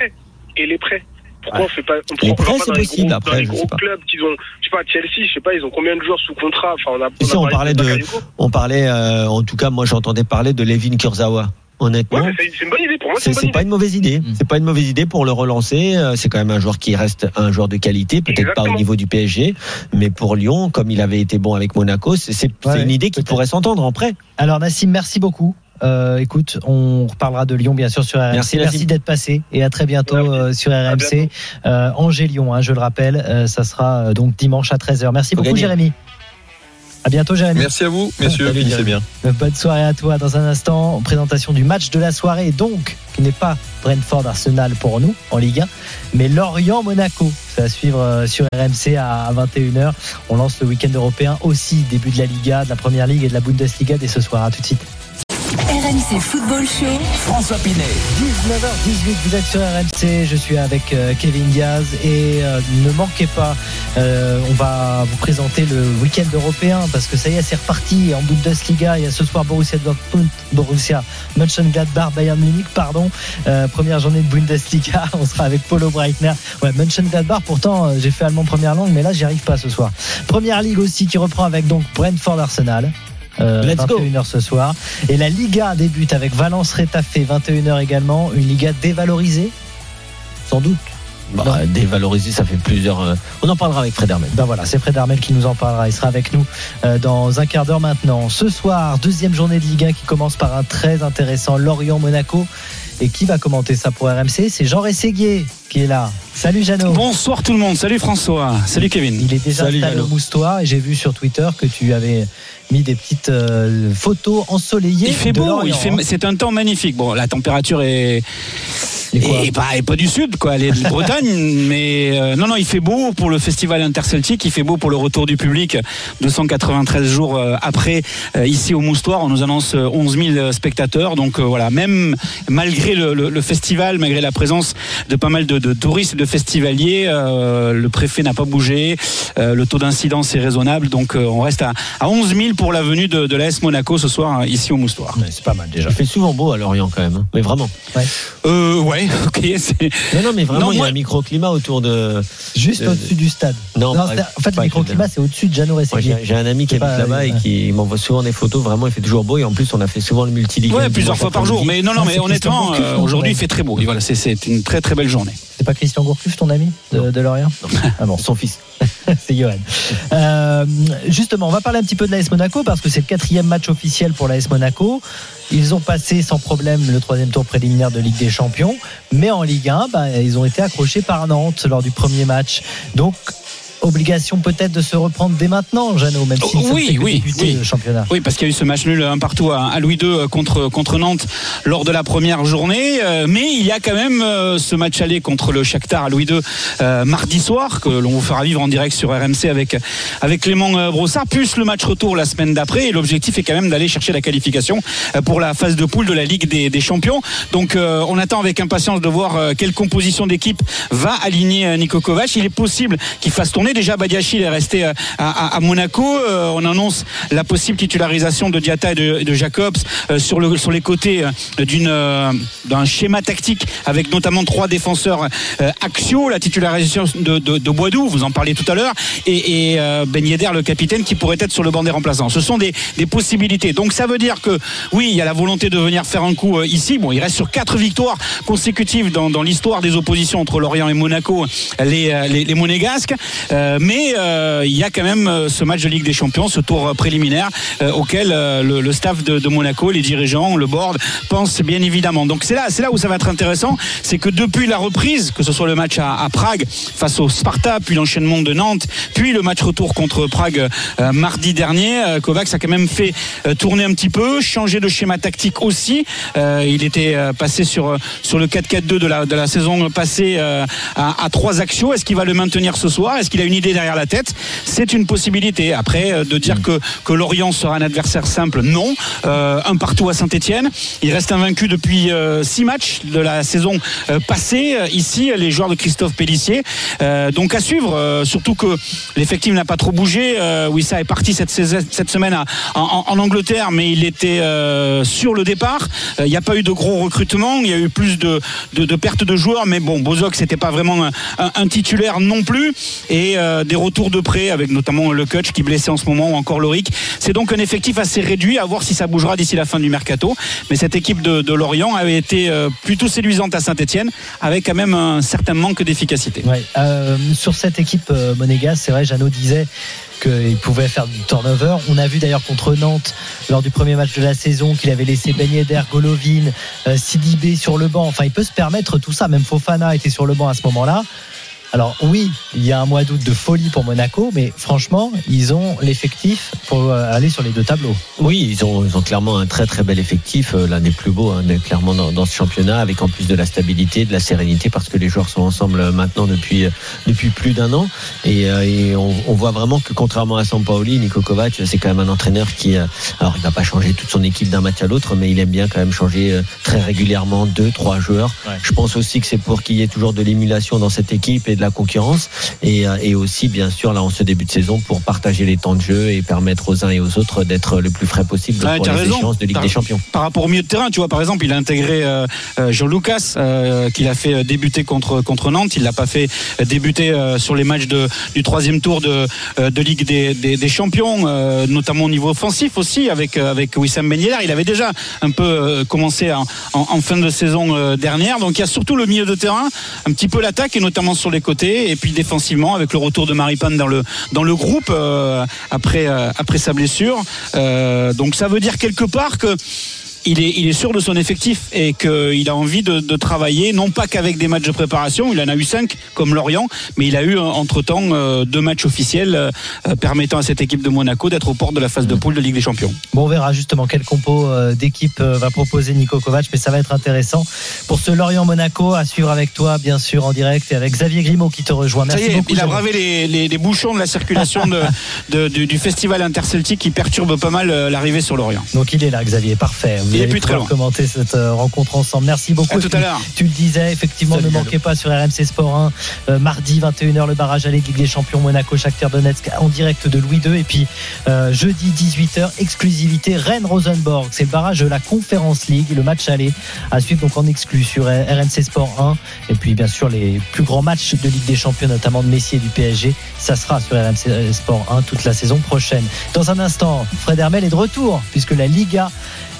[0.56, 1.02] Et les prêts.
[1.50, 3.44] Pourquoi on fait pas, on prend prêts, pas c'est dans les gros, après, dans les
[3.46, 3.76] je sais gros pas.
[3.76, 6.20] clubs qu'ils ont, je sais pas, Chelsea, je sais pas, ils ont combien de joueurs
[6.20, 6.74] sous contrat?
[6.74, 8.20] Enfin, on a, sais, on parlait de- Bakayoko.
[8.38, 11.48] On parlait, euh, en tout cas, moi j'entendais parler de Levin Kurzawa.
[11.80, 12.98] Honnêtement, Ouais, mais c'est c'est une bonne idée.
[12.98, 13.52] Pour moi, c'est c'est une bonne c'est idée.
[13.52, 14.18] pas une mauvaise idée.
[14.18, 14.34] Mm.
[14.36, 15.94] C'est pas une mauvaise idée pour le relancer.
[15.96, 18.50] Euh, C'est quand même un joueur qui reste un joueur de qualité, peut-être pas au
[18.66, 18.76] Exactement.
[18.78, 19.54] niveau du PSG,
[19.94, 22.90] mais pour Lyon, comme il avait été bon avec Monaco, c'est c'est- c'est Ouais, une
[22.90, 24.14] idée qui pourrait s'entendre en prêt.
[24.38, 25.54] Alors Nassim, merci beaucoup.
[25.82, 28.32] Euh, écoute, on reparlera de Lyon bien sûr sur RMC.
[28.34, 28.84] Merci, Nassim.
[28.86, 30.30] d'être passé et à très bientôt Merci.
[30.32, 31.28] euh, sur RMC.
[31.66, 35.10] Euh, Angers-Lyon, hein, je le rappelle, euh, ça sera euh, donc dimanche à 13h.
[35.12, 35.60] Merci Faut beaucoup gagner.
[35.60, 35.92] Jérémy.
[37.04, 37.60] À bientôt Jérémy.
[37.60, 38.48] Merci à vous, messieurs.
[38.48, 39.00] Salut, Finissez bien.
[39.24, 40.18] Bonne soirée à toi.
[40.18, 45.00] Dans un instant, présentation du match de la soirée, donc qui n'est pas Brentford-Arsenal pour
[45.00, 45.66] nous en Ligue 1,
[46.14, 47.30] mais Lorient-Monaco.
[47.54, 49.92] Ça va suivre euh, sur RMC à 21h.
[50.28, 53.28] On lance le week-end européen aussi, début de la Liga, de la Première Ligue et
[53.28, 54.42] de la Bundesliga dès ce soir.
[54.42, 54.82] À tout de suite.
[55.98, 56.86] RMC Football Show.
[57.14, 57.82] François Pinet.
[58.20, 63.26] 19h18, vous êtes sur RMC, je suis avec euh, Kevin Diaz et euh, ne manquez
[63.26, 63.56] pas,
[63.96, 68.12] euh, on va vous présenter le week-end européen parce que ça y est, c'est reparti
[68.14, 68.98] en Bundesliga.
[68.98, 71.02] Il y a ce soir Borussia Dortmund, Borussia
[71.36, 73.10] Mönchengladbach, Bayern Munich, pardon.
[73.48, 76.32] Euh, première journée de Bundesliga, on sera avec Polo Breitner.
[76.62, 79.68] Ouais, Mönchengladbach, pourtant euh, j'ai fait allemand première langue, mais là j'y arrive pas ce
[79.68, 79.90] soir.
[80.28, 82.92] Première ligue aussi qui reprend avec donc Brentford Arsenal.
[83.40, 84.00] Euh, Let's go.
[84.00, 84.74] 21h ce soir.
[85.08, 88.30] Et la Liga débute avec Valence Rétafé, 21h également.
[88.34, 89.50] Une Liga dévalorisée
[90.48, 90.76] Sans doute.
[91.34, 91.44] Bah,
[92.32, 93.00] ça fait plusieurs.
[93.00, 94.30] euh, On en parlera avec Fred Hermel.
[94.32, 95.86] Ben voilà, c'est Fred Armel qui nous en parlera.
[95.88, 96.44] Il sera avec nous
[96.84, 98.28] euh, dans un quart d'heure maintenant.
[98.30, 102.46] Ce soir, deuxième journée de Ligue 1 qui commence par un très intéressant Lorient-Monaco.
[103.00, 106.10] Et qui va commenter ça pour RMC C'est Jean Rességuier qui est là.
[106.34, 106.92] Salut Jeannot.
[106.92, 109.20] Bonsoir tout le monde, salut François, salut Kevin.
[109.20, 112.26] Il est déjà Salut, installé au moustoir et j'ai vu sur Twitter que tu avais
[112.70, 115.08] mis des petites euh, photos ensoleillées.
[115.08, 115.96] Il fait beau, hein.
[116.00, 116.96] c'est un temps magnifique.
[116.96, 118.22] Bon, la température est,
[119.14, 120.56] Et pas, pas du sud, quoi.
[120.56, 121.26] Elle est de Bretagne,
[121.66, 124.44] mais euh, non, non, il fait beau pour le festival interceltique.
[124.44, 125.76] Il fait beau pour le retour du public.
[126.20, 128.02] 293 jours euh, après,
[128.36, 131.16] euh, ici au Moustoir, on nous annonce euh, 11 000 spectateurs.
[131.16, 132.16] Donc euh, voilà, même
[132.48, 134.74] malgré le, le- le festival, malgré la présence
[135.08, 138.96] de pas mal de, de touristes et de festivaliers, euh, le préfet n'a pas bougé.
[139.38, 142.72] Euh, le taux d'incidence est raisonnable, donc euh, on reste à, à 11 000 pour
[142.72, 145.16] la venue de, de l'AS Monaco ce soir hein, ici au Moustoir.
[145.18, 145.88] Ouais, C'est pas mal déjà.
[145.90, 147.26] Il fait souvent beau à Lorient quand même, hein.
[147.34, 147.68] mais vraiment.
[148.46, 149.42] Euh, ouais, ok.
[150.14, 152.20] Non, non, mais vraiment, Non, il y a moi- un microclimat autour de.
[152.56, 153.54] Juste Euh, au-dessus du stade.
[153.76, 155.80] Non, Non, pas- c'est- en fait, le microclimat, c'est au-dessus de Jeannot.
[156.22, 158.62] J'ai un ami qui habite là-bas et qui m'envoie souvent des photos.
[158.62, 159.38] Vraiment, il fait toujours beau.
[159.38, 160.72] Et en plus, on a fait souvent le multiligue.
[160.74, 161.64] Ouais, plusieurs fois par jour.
[161.64, 163.78] Mais non, non, Ah, mais honnêtement, euh, aujourd'hui, il fait très beau.
[163.78, 165.32] Et voilà, c'est- c'est une très très belle journée.
[165.56, 167.50] C'est pas Christian Gourcuff, ton ami de, de Lorient
[167.98, 168.58] Ah bon, Son fils.
[169.26, 169.54] c'est Johan.
[170.12, 170.64] Euh,
[171.08, 173.46] justement, on va parler un petit peu de l'AS Monaco parce que c'est le quatrième
[173.46, 175.02] match officiel pour l'AS Monaco.
[175.50, 178.76] Ils ont passé sans problème le troisième tour préliminaire de Ligue des Champions,
[179.12, 182.62] mais en Ligue 1, bah, ils ont été accrochés par Nantes lors du premier match.
[182.94, 183.14] Donc,
[183.82, 187.56] obligation peut-être de se reprendre dès maintenant, Jeannot, même si Oh, oui, oui, débuter oui.
[187.58, 188.06] le championnat.
[188.10, 190.68] Oui, parce qu'il y a eu ce match nul un partout à, Louis II contre,
[190.68, 191.26] contre Nantes
[191.64, 193.00] lors de la première journée.
[193.02, 196.08] Euh, mais il y a quand même euh, ce match aller contre le Shakhtar à
[196.08, 196.40] Louis II
[196.80, 199.76] euh, mardi soir, que l'on vous fera vivre en direct sur RMC avec,
[200.20, 202.88] avec Clément euh, Brossard, plus le match retour la semaine d'après.
[202.88, 204.80] Et l'objectif est quand même d'aller chercher la qualification
[205.16, 207.20] euh, pour la phase de poule de la Ligue des, des Champions.
[207.52, 210.60] Donc euh, on attend avec impatience de voir euh, quelle composition d'équipe
[210.90, 212.34] va aligner euh, Niko Kovac.
[212.36, 213.67] Il est possible qu'il fasse tourner.
[213.74, 216.04] Déjà, Badiachil est resté euh, à, Monaco.
[216.18, 219.76] Euh, on annonce la possible titularisation de Diata et de, Jacobs
[220.10, 221.24] euh, sur, le, sur les côtés
[221.58, 225.28] d'un schéma tactique avec notamment trois défenseurs
[225.80, 228.92] axiaux, la titularisation de, de, vous en parliez tout à l'heure,
[229.26, 232.28] et, Ben Yedder, le capitaine, qui pourrait être sur le banc des remplaçants.
[232.28, 232.72] Ce sont des,
[233.10, 233.72] possibilités.
[233.72, 234.58] Donc ça veut dire que
[234.92, 236.98] oui, il y a la volonté de venir faire un coup ici.
[236.98, 241.46] Bon, il reste sur quatre victoires consécutives dans, l'histoire des oppositions entre Lorient et Monaco,
[241.84, 243.14] les, Monégasques.
[243.80, 246.60] Mais euh, il y a quand même euh, ce match de Ligue des Champions, ce
[246.60, 247.48] tour euh, préliminaire
[247.82, 252.26] euh, auquel euh, le, staff de, Monaco, les dirigeants, le board pensent bien évidemment.
[252.26, 255.30] Donc c'est là, c'est là où ça va être intéressant, c'est que depuis la reprise,
[255.30, 259.32] que ce soit le match à, Prague face au Sparta, puis l'enchaînement de Nantes, puis
[259.32, 260.68] le match retour contre Prague
[261.00, 263.14] euh, mardi dernier, euh, Kovacs a quand même fait
[263.46, 266.04] euh, tourner un petit peu, changer de schéma tactique aussi.
[266.36, 269.90] Euh, il était euh, passé sur euh, sur le 4-4-2 de la de la saison
[269.90, 270.66] passée euh,
[270.96, 271.92] à, à trois actions.
[271.92, 273.16] Est-ce qu'il va le maintenir ce soir?
[273.16, 274.34] Est-ce qu'il a une idée derrière la tête,
[274.64, 275.72] c'est une possibilité.
[275.72, 276.38] Après, euh, de Mm.
[276.38, 278.94] dire que, que Lorient sera un adversaire simple, non.
[279.26, 280.70] Euh, un partout à Saint-Etienne.
[281.02, 283.72] Il reste invaincu depuis euh, six matchs de la saison
[284.10, 284.76] euh, passée.
[284.92, 286.62] Ici, les joueurs de Christophe Pellissier.
[287.34, 288.76] Donc à suivre, surtout que
[289.16, 290.36] l'effectif n'a pas trop bougé.
[290.70, 294.40] Wissa est parti cette, semaine à- en, en Angleterre, mais il était
[295.04, 295.88] sur le départ.
[296.18, 297.60] Il n'y a pas eu de gros recrutements.
[297.62, 298.40] Il y a eu plus de,
[298.74, 302.20] de, de pertes de joueurs, mais bon, Bozok c'était pas vraiment un, un- un titulaire
[302.20, 302.72] non plus.
[303.10, 306.06] Et euh, des retours de près, avec notamment le coach qui est blessé en ce
[306.06, 306.90] moment, ou encore Loric.
[307.20, 308.58] C'est donc un effectif assez réduit.
[308.58, 310.34] À voir si ça bougera d'ici la fin du mercato.
[310.70, 314.94] Mais cette équipe de, Lorient avait été euh, plutôt séduisante à Saint-Etienne, avec quand même
[314.94, 316.44] un certain manque d'efficacité.
[316.76, 319.66] Euh, sur cette équipe monégasque, c'est vrai, Jeannot disait
[320.22, 321.76] qu'il pouvait faire du turnover.
[321.88, 323.14] On a vu d'ailleurs contre Nantes,
[323.48, 326.50] lors du premier match de la saison, qu'il avait laissé Ben Yedder, Golovin,
[326.96, 328.06] Sidibé sur le banc.
[328.06, 329.28] Enfin, il peut se permettre tout ça.
[329.28, 331.02] Même Fofana était sur le banc à ce moment-là.
[331.72, 335.52] Alors oui, il y a un mois d'août de folie pour Monaco, mais franchement, ils
[335.52, 337.94] ont l'effectif pour euh, aller sur les deux tableaux.
[338.18, 341.10] Oui, ils ont, ils ont clairement un très très bel effectif, euh, l'un des plus
[341.10, 344.20] beaux, hein, clairement dans, dans ce championnat, avec en plus de la stabilité, de la
[344.20, 346.66] sérénité, parce que les joueurs sont ensemble euh, maintenant depuis
[347.06, 347.86] depuis plus d'un an,
[348.24, 352.00] et, et on, on voit vraiment que contrairement à Sampaoli, Niko Kovac, c'est quand même
[352.00, 355.14] un entraîneur qui, alors il va pas changer toute son équipe d'un match à l'autre,
[355.16, 358.30] mais il aime bien quand même changer très régulièrement deux, trois joueurs.
[358.46, 358.54] Ouais.
[358.62, 361.48] Je pense aussi que c'est pour qu'il y ait toujours de l'émulation dans cette équipe
[361.48, 362.30] et de la concurrence,
[362.62, 365.56] et, euh, et aussi bien sûr là en ce début de saison pour partager les
[365.58, 368.64] temps de jeu et permettre aux uns et aux autres d'être le plus frais possible
[368.64, 369.16] Ouais, pour les raison.
[369.18, 370.00] échéances de Ligue des Champions.
[370.12, 372.26] par rapport au milieu de terrain, tu vois, par exemple, il a intégré euh,
[372.58, 375.76] euh, Jean Lucas, euh, qu'il a fait débuter contre contre Nantes.
[375.76, 376.28] Il l'a pas fait
[376.64, 379.26] débuter euh, sur les matchs de, du troisième tour de,
[379.58, 381.26] de Ligue des, des, des Champions,
[381.66, 384.36] notamment au niveau offensif aussi avec avec Wissam Ben Yedder.
[384.44, 384.90] Il avait déjà
[385.22, 386.42] un peu commencé en,
[386.72, 388.38] en, en fin de saison dernière.
[388.38, 389.68] Donc il y a surtout le milieu de terrain,
[390.06, 393.32] un petit peu l'attaque et notamment sur les et puis défensivement avec le retour de
[393.32, 397.22] Maripane dans le dans le groupe euh, après euh, après sa blessure.
[397.54, 399.56] Euh, donc ça veut dire quelque part que
[400.26, 403.72] il est, il est sûr de son effectif et qu'il a envie de, de travailler,
[403.72, 407.06] non pas qu'avec des matchs de préparation, il en a eu cinq comme Lorient, mais
[407.06, 409.50] il a eu entre-temps euh, deux matchs officiels euh,
[409.86, 412.34] euh, permettant à cette équipe de Monaco d'être au port de la phase de poule
[412.34, 412.92] de Ligue des Champions.
[413.14, 416.70] Bon, on verra justement quel compo euh, d'équipe euh, va proposer Nico Kovac, mais ça
[416.70, 417.44] va être intéressant
[417.86, 421.50] pour ce Lorient-Monaco à suivre avec toi, bien sûr, en direct, et avec Xavier Grimaud
[421.50, 422.04] qui te rejoint.
[422.04, 422.52] Merci est, beaucoup.
[422.52, 424.80] il a bravé les, les- les bouchons de la circulation de,
[425.30, 428.64] de- du, du festival interceltique qui perturbe pas mal euh, l'arrivée sur Lorient.
[428.74, 429.98] Donc il est là, Xavier, parfait.
[430.08, 432.26] Vous Il est allez plus très pouvoir commenter cette euh, rencontre ensemble.
[432.26, 432.78] Merci beaucoup.
[432.78, 433.20] À tout à l'heure.
[433.36, 435.92] Tu le disais, effectivement, Salut, ne manquez pas sur RMC Sport 1.
[436.30, 440.18] euh, mardi 21h, le barrage à Ligue des Champions Monaco, Shakhtar Donetsk en direct de
[440.18, 440.58] Louis II.
[440.58, 440.86] Et puis
[441.28, 444.28] euh, jeudi 18h, exclusivité Rennes-Rosenborg.
[444.30, 446.52] C'est le barrage de la Conférence League, le match aller
[446.90, 449.52] à suivre donc en exclu sur euh, RMC Sport 1.
[449.52, 452.56] Et puis bien sûr les plus grands matchs de Ligue des Champions, notamment de Messi
[452.56, 453.14] et du PSG.
[453.38, 456.04] Ça sera sur RMC Sport 1 toute la saison prochaine.
[456.34, 459.10] Dans un instant, Fred Hermel est de retour puisque la Liga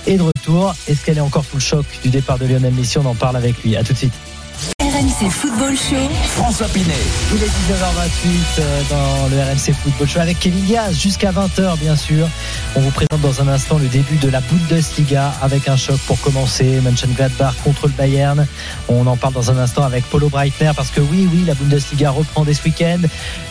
[0.09, 0.75] est de retour.
[0.89, 2.99] Est-ce qu'elle est encore sous le choc du départ de Lionel Messi?
[2.99, 3.77] On en parle avec lui.
[3.77, 4.15] À tout de suite.
[4.81, 6.09] RMC Football Show.
[6.25, 6.93] François Pinet.
[7.33, 11.95] Il est 19h28 euh, dans le RMC Football Show avec Kevin Diaz jusqu'à 20h bien
[11.95, 12.27] sûr.
[12.75, 16.21] On vous présente dans un instant le début de la Bundesliga avec un choc pour
[16.21, 16.81] commencer.
[16.81, 18.47] Mönchengladbach contre le Bayern.
[18.89, 22.11] On en parle dans un instant avec Polo Breitner parce que oui, oui, la Bundesliga
[22.11, 23.01] reprend dès ce week-end.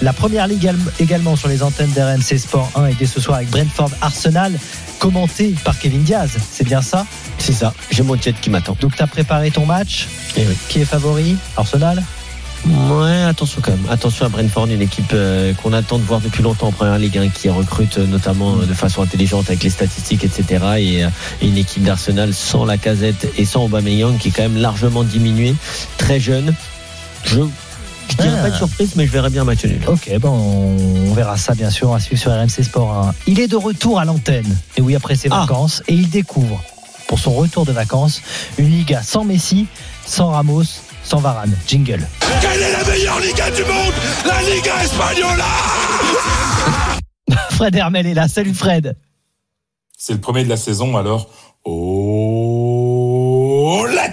[0.02, 3.50] La première ligue également sur les antennes d'RMC Sport 1 et dès ce soir avec
[3.50, 4.58] Brentford Arsenal
[5.00, 6.32] commenté par Kevin Diaz.
[6.52, 7.06] C'est bien ça?
[7.38, 8.76] C'est ça, j'ai mon jet qui m'attend.
[8.80, 10.08] Donc tu as préparé ton match?
[10.36, 10.58] Eh oui.
[10.70, 11.36] Qui est favori?
[11.56, 12.04] Arsenal?
[12.66, 13.86] Ouais, attention quand même.
[13.90, 17.18] Attention à Brentford, une équipe euh, qu'on attend de voir depuis longtemps en première ligue,
[17.18, 20.66] hein, qui recrute euh, notamment euh, de façon intelligente avec les statistiques, etc.
[20.78, 21.02] Et,
[21.42, 25.04] et une équipe d'Arsenal sans la casette et sans Aubameyang qui est quand même largement
[25.04, 25.56] diminuée,
[25.98, 26.54] très jeune.
[27.24, 27.42] Je,
[28.10, 28.44] je dirais Ah.
[28.44, 29.82] pas de surprise, mais je verrais bien match nul.
[29.88, 33.14] Ok, bon, on verra ça bien sûr à suivre sur RMC Sport 1.
[33.28, 35.42] Il est de retour à l'antenne, et oui, après ses Ah.
[35.42, 36.62] vacances, et il découvre,
[37.08, 38.22] pour son retour de vacances,
[38.58, 39.68] une Liga sans Messi,
[40.06, 40.64] sans Ramos,
[41.04, 41.56] sans Varane.
[41.68, 42.06] Jingle.
[42.42, 43.94] Quelle est la meilleure Liga du monde?
[44.26, 45.46] La Liga Española
[47.52, 48.28] Fred Hermel est là.
[48.28, 48.96] Salut Fred.
[49.98, 51.30] C'est le premier de la saison, alors.
[51.66, 52.07] Oh,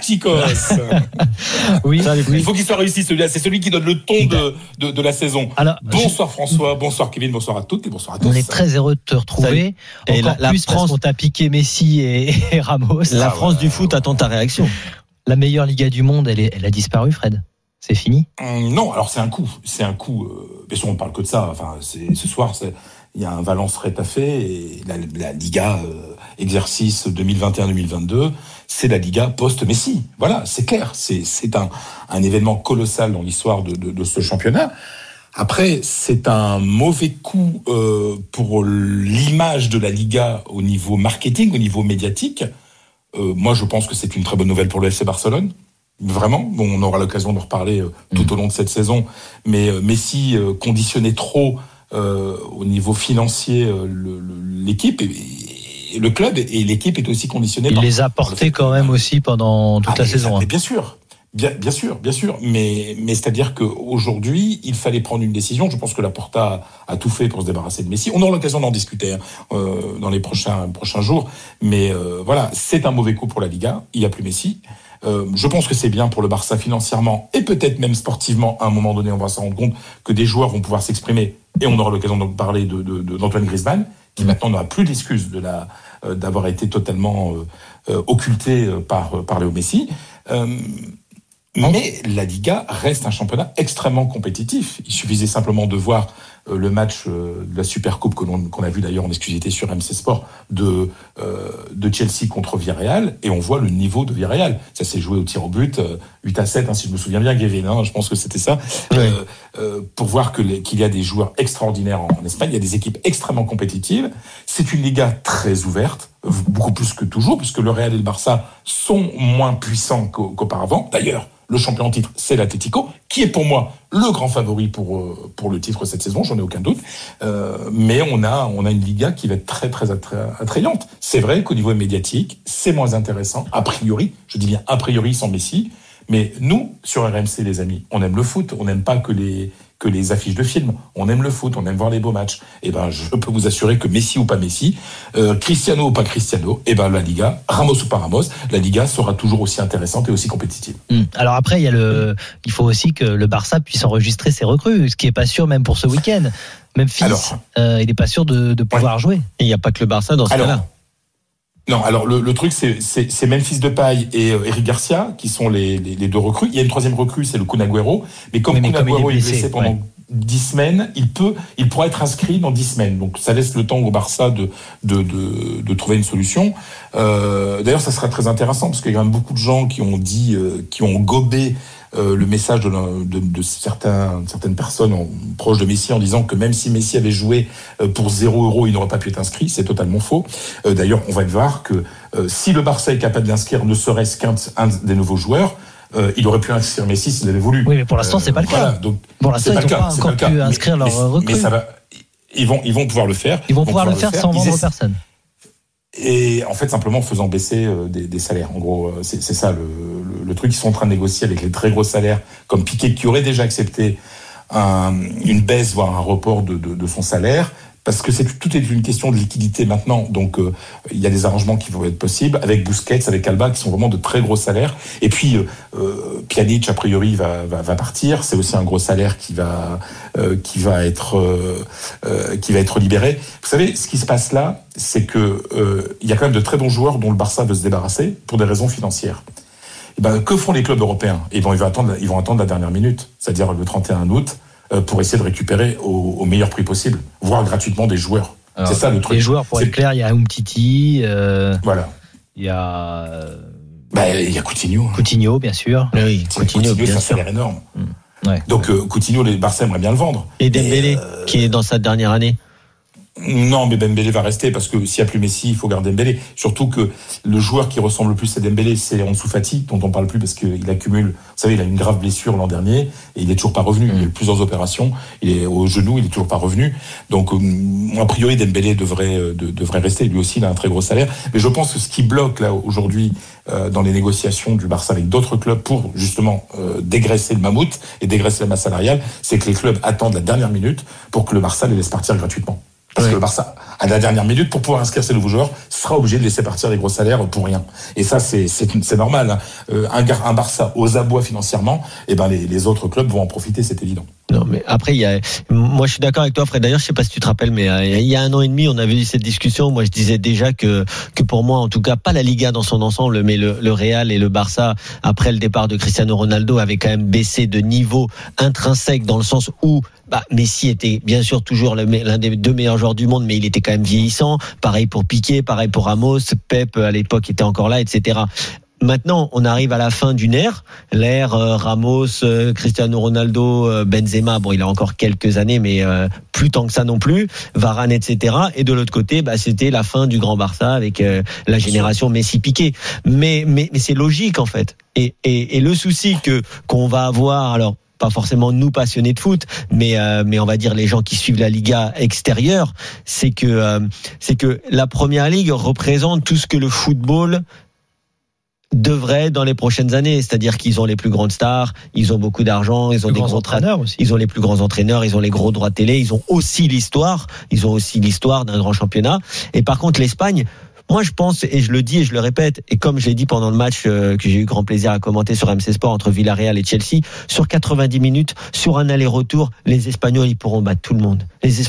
[0.09, 0.47] la
[1.83, 3.27] Oui, Il faut qu'il soit réussi celui-là.
[3.29, 5.49] C'est celui qui donne le ton de, de, de la saison.
[5.57, 8.27] Alors, Bonsoir François, bonsoir Kevin, bonsoir à toutes et bonsoir à tous.
[8.27, 9.75] on est très heureux de te retrouver.
[10.07, 13.01] Et Encore la- la plus parce France- qu'on t'a piqué Messi et, et Ramos.
[13.11, 14.67] La Ah, France du foot attend ta réaction.
[15.27, 17.43] La meilleure Liga du monde, elle, est- elle a disparu, Fred.
[17.79, 18.27] C'est fini.
[18.41, 19.49] Hum, Non, alors c'est un coup.
[19.63, 20.25] C'est un coup.
[20.25, 21.49] Euh, bien sûr, on parle que de ça.
[21.51, 22.53] Enfin, ce soir,
[23.13, 28.31] il y a un Valence rétafé et la, la Liga euh, exercice 2021-2022,
[28.67, 30.03] c'est la Liga post-Messi.
[30.17, 30.91] Voilà, c'est clair.
[30.93, 31.69] C'est un,
[32.09, 34.71] un événement colossal dans l'histoire de, de, de ce championnat.
[35.37, 41.57] Après, c'est un mauvais coup euh, pour l'image de la Liga au niveau marketing, au
[41.57, 42.45] niveau médiatique.
[43.15, 45.51] Euh, moi, je pense que c'est une très bonne nouvelle pour le FC Barcelone.
[45.99, 49.05] Vraiment, bon, on aura l'occasion de reparler euh, tout au long de cette saison.
[49.45, 51.59] Mais Messi conditionnait trop
[51.91, 53.71] au niveau financier
[54.65, 55.64] l'équipe et, et
[55.99, 57.69] le club et l'équipe est aussi conditionnée.
[57.69, 60.29] Il par- les a portés quand même aussi pendant toute ah, la mais saison.
[60.29, 60.39] ça- hein.
[60.39, 60.97] mais bien sûr,
[61.33, 62.37] bien, bien sûr, bien sûr.
[62.41, 65.69] Mais, mais c'est-à-dire qu'aujourd'hui, il fallait prendre une décision.
[65.69, 68.11] Je pense que la Porta a tout fait pour se débarrasser de Messi.
[68.13, 69.19] On aura l'occasion d'en discuter hein,
[69.51, 71.29] euh, dans les prochains, prochains jours.
[71.61, 73.83] Mais euh, voilà, c'est un mauvais coup pour la Liga.
[73.93, 74.59] Il n'y a plus Messi.
[75.05, 78.57] Euh, je pense que c'est bien pour le Barça financièrement et peut-être même sportivement.
[78.59, 81.35] À un moment donné, on va se rendre compte que des joueurs vont pouvoir s'exprimer
[81.61, 84.85] et on aura l'occasion d'en parler de, de, de- d'Antoine Griezmann, qui maintenant n'aura plus
[84.85, 85.67] d'excuses de la
[86.05, 87.47] euh, d'avoir été totalement euh,
[87.89, 89.89] euh, occulté par par Léo Messi.
[90.31, 90.57] Euh,
[91.55, 94.81] mais la Liga reste un championnat extrêmement compétitif.
[94.85, 96.07] Il suffisait simplement de voir
[96.53, 99.49] le match euh, de la Super Coupe que l'on- qu'on a vu d'ailleurs en exclusivité
[99.49, 104.13] sur MC Sport de, euh, de Chelsea contre Villarreal et on voit le niveau de
[104.13, 104.59] Villarreal.
[104.73, 106.97] Ça s'est joué au tir au but, euh, 8 à 7, hein, si je me
[106.97, 108.59] souviens bien, Gavin, hein, je pense que c'était ça.
[108.93, 109.23] Euh,
[109.57, 112.59] euh, pour voir qu'il y a des joueurs extraordinaires en, en Espagne, il y a
[112.59, 114.11] des équipes extrêmement compétitives.
[114.45, 116.09] C'est une Liga très ouverte,
[116.47, 120.89] beaucoup plus que toujours, puisque le Real et le Barça sont moins puissants qu'au- qu'auparavant.
[120.91, 124.97] D'ailleurs, le champion en titre, c'est l'Atlético, qui est pour moi le grand favori pour,
[124.97, 126.79] euh, pour le titre cette saison, j'en ai aucun doute.
[127.23, 130.87] Euh, mais on a, on a une Liga qui va être très, très attra- attrayante.
[130.99, 135.13] C'est vrai qu'au niveau médiatique, c'est moins intéressant, a priori, je dis bien a priori
[135.13, 135.71] sans Messi.
[136.07, 139.51] Mais nous, sur RMC, les amis, on aime le foot, on n'aime pas que les,
[139.77, 140.73] que les affiches de films.
[140.95, 142.39] On aime le foot, on aime voir les beaux matchs.
[142.63, 144.77] Et ben, je peux vous assurer que Messi ou pas Messi,
[145.17, 148.87] euh, Cristiano ou pas Cristiano, et ben la Liga, Ramos ou pas Ramos, la Liga
[148.87, 150.75] sera toujours aussi intéressante et aussi compétitive.
[150.89, 151.03] Hmm.
[151.15, 154.45] Alors après, il y a le, il faut aussi que le Barça puisse enregistrer ses
[154.45, 156.23] recrues, ce qui est pas sûr même pour ce week-end.
[156.77, 157.39] Memphis, Alors.
[157.57, 159.15] euh, il est pas sûr de, de pouvoir jouer.
[159.39, 160.65] Et il n'y a pas que le Barça dans ce Alors, cas-là.
[161.67, 165.77] Non, alors le, le truc, c'est- Memphis Depay et euh, Eric Garcia qui sont les,
[165.77, 166.47] les, les deux recrues.
[166.51, 168.03] Il y a une troisième recrue, c'est le Kun Agüero.
[168.33, 169.77] Mais comme mais Kun comme il est Agüero est blessé, blessé pendant ouais.
[170.11, 172.99] dix semaines, il peut, il pourra être inscrit dans dix semaines.
[172.99, 174.51] Donc ça laisse le temps au Barça de
[174.83, 176.53] de, de, de trouver une solution.
[176.95, 179.67] Euh, D'ailleurs, ça sera très intéressant parce qu'il y a quand même beaucoup de gens
[179.67, 181.55] qui ont dit, euh, qui ont gobé
[181.97, 185.99] euh, le message de, la- de, de certains, certaines personnes en- proches de Messi en
[185.99, 187.47] disant que même si Messi avait joué
[187.81, 189.49] euh, pour 0 euros, il n'aurait pas pu être inscrit.
[189.49, 190.25] C'est totalement faux.
[190.65, 191.83] Euh, D'ailleurs, on va voir que
[192.15, 195.57] euh, si le Barça est capable d'inscrire ne serait-ce qu'un un des nouveaux joueurs,
[195.95, 197.63] euh, il aurait pu inscrire Messi s'il avait voulu.
[197.67, 198.77] Oui, mais pour l'instant, Euh, c'est pas le voilà, cas.
[198.79, 201.33] donc, Pour l'instant, ils n'ont le pas encore le pu Mais- inscrire mais, leurs recrues.
[201.33, 201.67] Mais ça va.
[202.37, 203.41] Ils vont, ils vont pouvoir le faire.
[203.47, 204.93] Ils vont pouvoir le pouvoir faire sans vendre personne.
[205.97, 208.49] Et en fait, simplement en faisant baisser euh, des, salaires.
[208.55, 210.51] En gros, euh, c'est ça le, le, le truc.
[210.51, 213.21] Ils sont en train de négocier avec les très gros salaires, comme Piquet, qui aurait
[213.23, 213.97] déjà accepté
[214.51, 217.51] un- une baisse, voire un report de, de, de son salaire.
[217.85, 220.51] Parce que c'est tout est une question de liquidité maintenant, donc euh,
[220.91, 223.69] il y a des arrangements qui vont être possibles avec Busquets, avec Alba, qui sont
[223.69, 224.75] vraiment de très gros salaires.
[225.01, 225.43] Et puis euh,
[225.77, 229.79] euh, Pjanic a priori va, va, va partir, c'est aussi un gros salaire qui va
[230.17, 231.65] euh, qui va être euh,
[232.05, 233.19] euh, qui va être libéré.
[233.41, 235.43] Vous savez, ce qui se passe là, c'est que
[236.01, 238.15] il y a quand même de très bons joueurs dont le Barça veut se débarrasser
[238.25, 239.23] pour des raisons financières.
[239.97, 241.21] Eh ben, que font les clubs européens?
[241.31, 244.37] Eh ben, ils vont attendre, ils vont attendre la dernière minute, c'est-à-dire le 31 août,
[244.85, 248.35] pour essayer de récupérer au, au meilleur prix possible, voire gratuitement des joueurs.
[248.65, 249.15] C'est ça le truc.
[249.15, 251.89] Les joueurs, pour C'est- être clair, il y a Umtiti, euh, Voilà.
[252.37, 253.37] il y a euh,
[253.93, 254.89] Bah, il y a Coutinho.
[254.95, 255.89] Coutinho, bien sûr.
[255.93, 257.19] Oui, Coutinho, Coutinho, bien un sûr.
[257.19, 257.59] énorme.
[258.25, 258.41] Ouais.
[258.47, 260.25] Donc euh, Coutinho, les Barça aimeraient bien le vendre.
[260.39, 260.97] Et Dembélé,
[261.27, 262.37] qui est dans sa dernière année.
[263.17, 265.89] Non, mais Dembélé va rester parce que s'il n'y a plus Messi, il faut garder
[265.91, 266.19] Dembélé.
[266.35, 266.91] Surtout que
[267.23, 270.19] le joueur qui ressemble le plus à Dembélé, c'est Ansu Fati, dont on parle plus
[270.19, 271.07] parce qu'il accumule.
[271.07, 273.89] Vous savez, il a une grave blessure l'an dernier et il est toujours pas revenu.
[273.93, 274.91] Il a eu plusieurs opérations.
[275.21, 276.75] Il est au genou, il est toujours pas revenu.
[277.09, 280.03] Donc, euh, a priori, Dembélé devrait euh, de- devrait rester.
[280.05, 281.07] Lui aussi, il a un très gros salaire.
[281.33, 283.13] Mais je pense que ce qui bloque là aujourd'hui
[283.49, 287.79] euh, dans les négociations du Barça avec d'autres clubs pour justement euh, dégraisser le mammouth
[288.01, 291.33] et dégraisser la masse salariale, c'est que les clubs attendent la dernière minute pour que
[291.33, 292.61] le Barça les laisse partir gratuitement.
[292.95, 293.11] Parce Ouais.
[293.11, 296.17] que le Barça, à la dernière minute, pour pouvoir inscrire ses nouveaux joueurs, sera obligé
[296.17, 297.63] de laisser partir les gros salaires pour rien.
[297.95, 299.31] Et ça, c'est normal.
[299.31, 299.39] hein.
[299.71, 303.81] Euh, un, Barça aux abois financièrement, et ben les, autres clubs vont en profiter, c'est
[303.83, 304.05] évident.
[304.31, 306.61] Non, mais après, moi, je suis d'accord avec toi, Fred.
[306.61, 308.41] D'ailleurs, je sais pas si tu te rappelles, mais euh, il y a un an
[308.41, 309.69] et demi, on avait eu cette discussion.
[309.71, 310.83] Moi, je disais déjà que,
[311.13, 314.11] que pour moi, en tout cas, pas la Liga dans son ensemble, mais le, Real
[314.11, 318.07] et le Barça, après le départ de Cristiano Ronaldo, avaient quand même baissé de niveau
[318.37, 322.77] intrinsèque dans le sens où, bah, Messi était bien sûr toujours l'un des deux meilleurs
[322.77, 324.37] joueurs du monde, mais il était quand même vieillissant.
[324.61, 328.25] Pareil pour Piqué, pareil pour Ramos, Pep à l'époque était encore là, etc
[328.81, 333.85] Maintenant, on arrive à la fin d'une ère, l'ère euh, Ramos, euh, Cristiano Ronaldo, euh,
[333.85, 334.39] Benzema.
[334.39, 335.83] Bon, il a encore quelques années, mais
[336.33, 337.27] plus tant que ça non plus.
[337.55, 338.35] Varane, etc.
[338.55, 341.01] Et de l'autre côté, bah, c'était la fin du Grand Barça avec
[341.47, 342.73] la génération Messi-Piqué.
[343.05, 344.75] Mais, mais, mais c'est logique en fait.
[344.95, 349.19] Et, et, et le souci que qu'on va avoir, alors pas forcément nous passionnés de
[349.19, 352.73] foot, mais euh, mais on va dire les gens qui suivent la Liga extérieure,
[353.05, 353.79] c'est que euh,
[354.19, 357.41] c'est que la Première Ligue représente tout ce que le football
[358.73, 362.43] devrait dans les prochaines années, c'est-à-dire qu'ils ont les plus grandes stars, ils ont beaucoup
[362.43, 363.95] d'argent, ils ont Les des grands entraîneurs aussi.
[363.99, 366.21] ils ont les plus grands entraîneurs, ils ont les gros droits de télé, ils ont
[366.27, 369.19] aussi l'histoire, ils ont aussi l'histoire d'un grand championnat.
[369.53, 370.45] Et par contre, l'Espagne,
[370.89, 373.15] moi je pense, et je le dis et je le répète, et comme je l'ai
[373.15, 375.91] dit pendant le match euh, que j'ai eu grand plaisir à commenter sur MC Sport
[375.91, 380.81] entre Villarreal et Chelsea, sur 90 minutes, sur un aller-retour, les Espagnols ils pourront battre
[380.81, 381.23] tout le monde.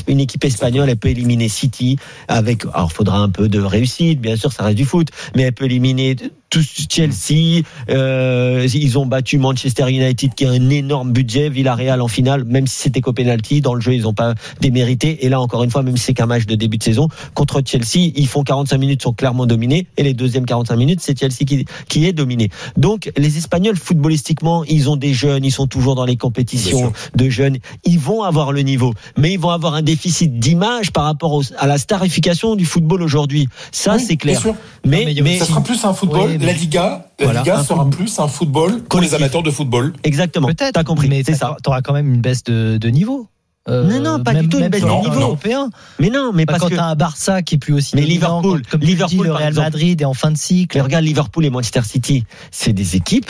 [0.07, 4.35] Une équipe espagnole, elle peut éliminer City avec, alors faudra un peu de réussite, bien
[4.35, 6.15] sûr, ça reste du foot, mais elle peut éliminer
[6.49, 7.63] tout Chelsea.
[7.89, 12.67] euh, ils ont battu Manchester United qui a un énorme budget, Villarreal en finale, même
[12.67, 15.25] si c'était qu'au penalty, dans le jeu ils n'ont pas démérité.
[15.25, 17.61] Et là encore une fois, même si c'est qu'un match de début de saison, contre
[17.65, 21.45] Chelsea, ils font 45 minutes, sont clairement dominés, et les deuxièmes 45 minutes, c'est Chelsea
[21.45, 22.49] qui, qui est dominé.
[22.77, 27.29] Donc les Espagnols footballistiquement, ils ont des jeunes, ils sont toujours dans les compétitions de
[27.29, 31.33] jeunes, ils vont avoir le niveau, mais ils vont avoir un déficit d'image par rapport
[31.33, 33.47] au- à la starification du football aujourd'hui.
[33.71, 34.33] Ça Oui, c'est clair.
[34.35, 34.55] bien sûr.
[34.85, 36.29] Mais, Non, mais mais Ça sera plus un football.
[36.29, 37.97] Oui, mais- La Liga, la Voilà, Liga un sera football.
[37.97, 39.93] plus un football pour les amateurs de football.
[40.03, 40.47] exactement.
[40.47, 40.73] Peut-être.
[40.73, 41.07] T'as compris.
[41.09, 41.55] Mais C'est ça.
[41.63, 43.27] T'auras quand même une baisse de, de niveau.
[43.69, 45.19] Euh, Non, non, pas même- du tout une même baisse de niveau.
[45.19, 45.69] européen.
[45.99, 48.03] Mais non, mais Bah, parce quand que t'as un Barça qui est plus aussi Mais
[48.03, 49.53] Liverpool, quand- comme Liverpool, dis, le Real.
[49.55, 50.77] Madrid est en fin de cycle.
[50.77, 53.29] Mais regarde Liverpool et Manchester City, c'est des équipes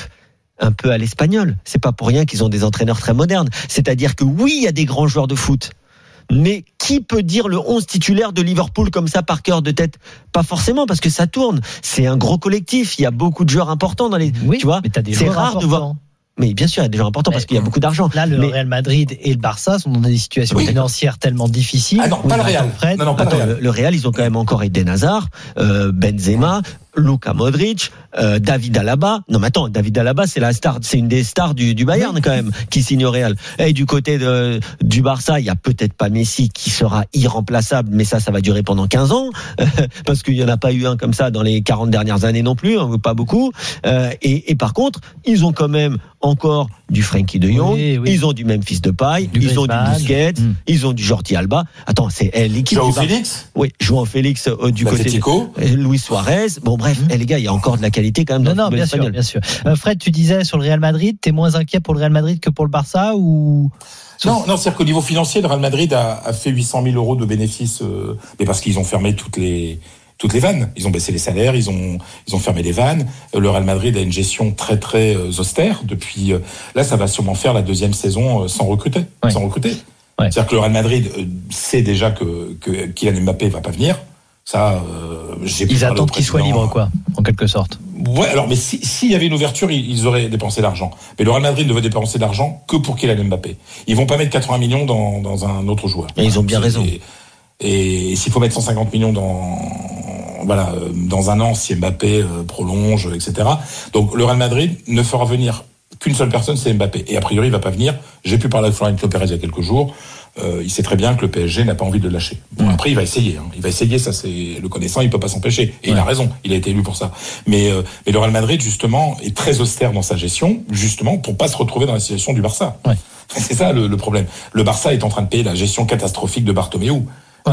[0.59, 1.55] un peu à l'espagnol.
[1.65, 3.49] C'est pas pour rien qu'ils ont des entraîneurs très modernes.
[3.67, 5.71] C'est-à-dire que oui, il y a des grands joueurs de foot.
[6.31, 9.97] Mais qui peut dire le 11 titulaire de Liverpool comme ça par cœur de tête?
[10.33, 11.61] Pas forcément parce que ça tourne.
[11.81, 12.99] C'est un gros collectif.
[12.99, 14.31] Il y a beaucoup de joueurs importants dans les.
[14.45, 16.01] Oui, tu vois mais t'as des c'est joueurs rare de voir- importants.
[16.39, 18.11] Mais bien sûr, il y a des joueurs importants parce qu'il y a beaucoup d'argent.
[18.13, 20.67] Là, le Mais- Real Madrid et le Barça sont dans des situations Oui.
[20.67, 21.99] financières tellement difficiles.
[22.03, 22.69] Ah non, pas le Real.
[22.77, 23.49] Fred, Non, non, pas le Attends, Real.
[23.49, 26.61] le, le Real, ils ont quand même encore Eden Hazard, euh, Benzema,
[26.97, 29.21] Luka Modric, euh, David Alaba.
[29.29, 32.19] Non, mais attends, David Alaba, c'est la star, c'est une des stars du, du Bayern
[32.21, 33.35] quand même, qui signe au Real.
[33.59, 37.89] Et du côté de, du Barça, il y a peut-être pas Messi qui sera irremplaçable,
[37.93, 39.29] mais ça, ça va durer pendant 15 ans,
[40.05, 42.41] parce qu'il y en a pas eu un comme ça dans les 40 dernières années
[42.43, 43.51] non plus, hein, pas beaucoup.
[43.85, 47.97] Euh, et, et par contre, ils ont quand même encore du Frankie de Jong, Oui,
[47.99, 48.09] oui.
[48.11, 49.73] ils ont du Memphis de paille, Du ils ont du.
[49.93, 50.53] Busquets, Mm.
[50.67, 51.65] ils ont du Jordi Alba.
[51.85, 53.01] Attends, c'est l'équipe Barça.
[53.01, 55.53] Félix, Oui, jouant Félix euh, du côté l'Atlético.
[55.59, 56.47] de Luis Suarez.
[56.63, 57.07] Bon, bref, Mhm.
[57.11, 58.69] eh, les gars, il y a encore de la qualité quand même dans Non, non,
[58.75, 59.61] le football bien sûr, bien sûr.
[59.65, 62.39] Euh, Fred, tu disais sur le Real Madrid, t'es moins inquiet pour le Real Madrid
[62.39, 63.69] que pour le Barça ou
[64.25, 67.15] Non, non, c'est-à-dire qu'au niveau financier, le Real Madrid a, a fait 800 000 euros
[67.15, 69.79] de bénéfices, euh, mais parce qu'ils ont fermé toutes les
[70.19, 70.71] toutes les vannes.
[70.75, 73.05] Ils ont baissé les salaires, ils ont ils ont fermé les vannes.
[73.35, 76.33] Euh, Le Real Madrid a une gestion très très euh, austère depuis.
[76.33, 76.39] euh,
[76.73, 79.29] là, ça va sûrement faire la deuxième saison euh, sans recruter, Ouais.
[79.29, 79.69] sans recruter.
[80.19, 80.31] Ouais.
[80.31, 83.99] C'est-à-dire que le Real Madrid euh, sait déjà que que Kylian Mbappé va pas venir.
[84.49, 85.35] Ça, euh,
[85.69, 87.79] ils attendent qu'il soit libre, quoi, en quelque sorte
[88.15, 90.91] Ouais, alors mais si- s'il y avait une ouverture, ils, auraient dépensé l'argent.
[91.19, 93.57] Mais le Real Madrid ne veut dépenser d'argent que pour Kylian Mbappé.
[93.87, 96.07] Ils vont pas mettre 80 millions dans, dans un autre joueur.
[96.15, 96.85] Et ils ont bien raison.
[97.59, 99.57] Et, et s'il faut mettre 150 millions dans
[100.45, 103.49] voilà euh, dans un an si Mbappé euh, prolonge, etc.
[103.91, 105.65] Donc le Real Madrid ne fera venir
[105.99, 107.03] qu'une seule personne, c'est Mbappé.
[107.09, 107.95] Et a priori, il va pas venir.
[108.23, 109.93] J'ai pu parler avec Florentino Pérez il y a quelques jours.
[110.39, 112.37] Euh, il sait très bien que le PSG n'a pas envie de le lâcher.
[112.51, 113.37] Bon, après, il va essayer.
[113.37, 113.45] hein.
[113.55, 115.73] Il va essayer, ça c'est le connaissant, il peut pas s'empêcher.
[115.83, 117.11] Et il a raison, il a été élu pour ça.
[117.47, 121.37] Mais, euh, mais le Real Madrid, justement, est très austère dans sa gestion, justement, pour
[121.37, 122.77] pas se retrouver dans la situation du Barça.
[122.85, 122.95] Ouais.
[123.27, 124.25] C'est ça le, le problème.
[124.53, 126.91] Le Barça est en train de payer la gestion catastrophique de Bartomeu.
[126.91, 127.03] Ouais.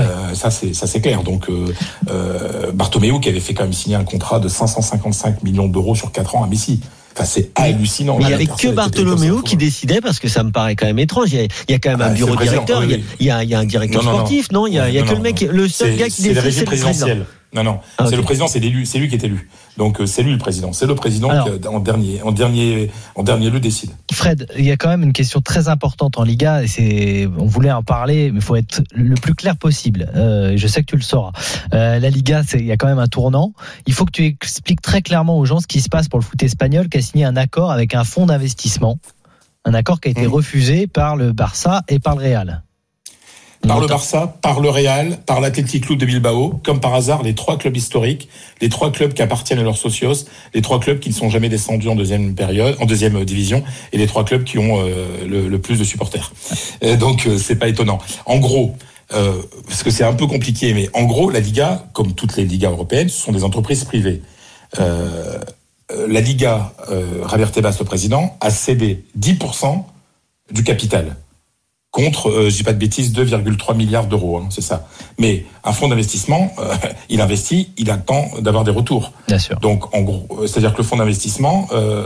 [0.03, 1.23] Euh, ça c'est ça c'est clair.
[1.23, 1.73] Donc euh,
[2.11, 6.11] euh, Bartomeu qui avait fait quand même signer un contrat de 555 millions d'euros sur
[6.13, 6.81] 4 ans à Messi.
[7.17, 8.17] Enfin c'est hallucinant.
[8.19, 10.99] Mais il n'y avait que Bartolomeo qui décidait parce que ça me paraît quand même
[10.99, 11.29] étrange.
[11.33, 12.91] Il y a, il y a quand même Ah, un c'est bureau directeur, oui, il
[12.91, 13.05] y a- oui.
[13.21, 14.25] il y a, il y a un directeur Non, non, non.
[14.25, 14.67] sportif, non?
[14.67, 16.25] Il y a, il y a Non, que le mec, le seul gars qui décide,
[16.25, 16.65] c'est le président.
[16.67, 17.25] présidentiel.
[17.55, 19.49] Non, non, Ah, c'est le président, c'est l'élu, c'est lui qui est élu.
[19.79, 21.45] Donc euh, c'est lui le président, c'est le président Alors.
[21.61, 23.91] qui en dernier, en dernier, en dernier lieu décide.
[24.13, 27.47] Fred, il y a quand même une question très importante en Liga et c'est, on
[27.47, 30.11] voulait en parler, mais il faut être le plus clair possible.
[30.17, 31.31] Euh, je sais que tu le sauras.
[31.75, 33.53] Euh, la Liga, c'est, il y a quand même un tournant.
[33.87, 36.25] Il faut que tu expliques très clairement aux gens ce qui se passe pour le
[36.25, 38.99] foot espagnol, qui a signé un accord avec un fonds d'investissement,
[39.65, 40.33] un accord qui a été Mhm.
[40.33, 42.64] refusé par le Barça et par le Real.
[43.67, 47.35] Par le Barça, par le Real, par l'Athletic Club de Bilbao, comme par hasard, les
[47.35, 48.29] trois clubs historiques,
[48.61, 51.49] les trois clubs qui appartiennent à leurs socios, les trois clubs qui ne sont jamais
[51.49, 55.27] descendus en deuxième période, en deuxième euh, division, et les trois clubs qui ont euh,
[55.27, 56.33] le, le plus de supporters.
[56.83, 57.99] Et donc euh, c'est pas étonnant.
[58.27, 58.75] En gros,
[59.13, 62.45] euh, parce que c'est un peu compliqué, mais en gros, la Liga, comme toutes les
[62.45, 64.23] ligas européennes, ce sont des entreprises privées.
[64.79, 65.39] Euh,
[65.93, 69.85] euh, la Liga, euh, Javier Tebas, le président, a cédé 10%
[70.51, 71.17] du capital
[71.95, 74.87] contre, euh, je dis pas de bêtises, 2,3 milliards d'euros, hein, c'est ça.
[75.19, 76.75] Mais un fonds d'investissement, euh,
[77.09, 79.13] il investit, il attend d'avoir des retours.
[79.29, 79.59] Bien sûr.
[79.61, 82.05] Donc, en gros, euh, c'est-à-dire que le fonds d'investissement euh,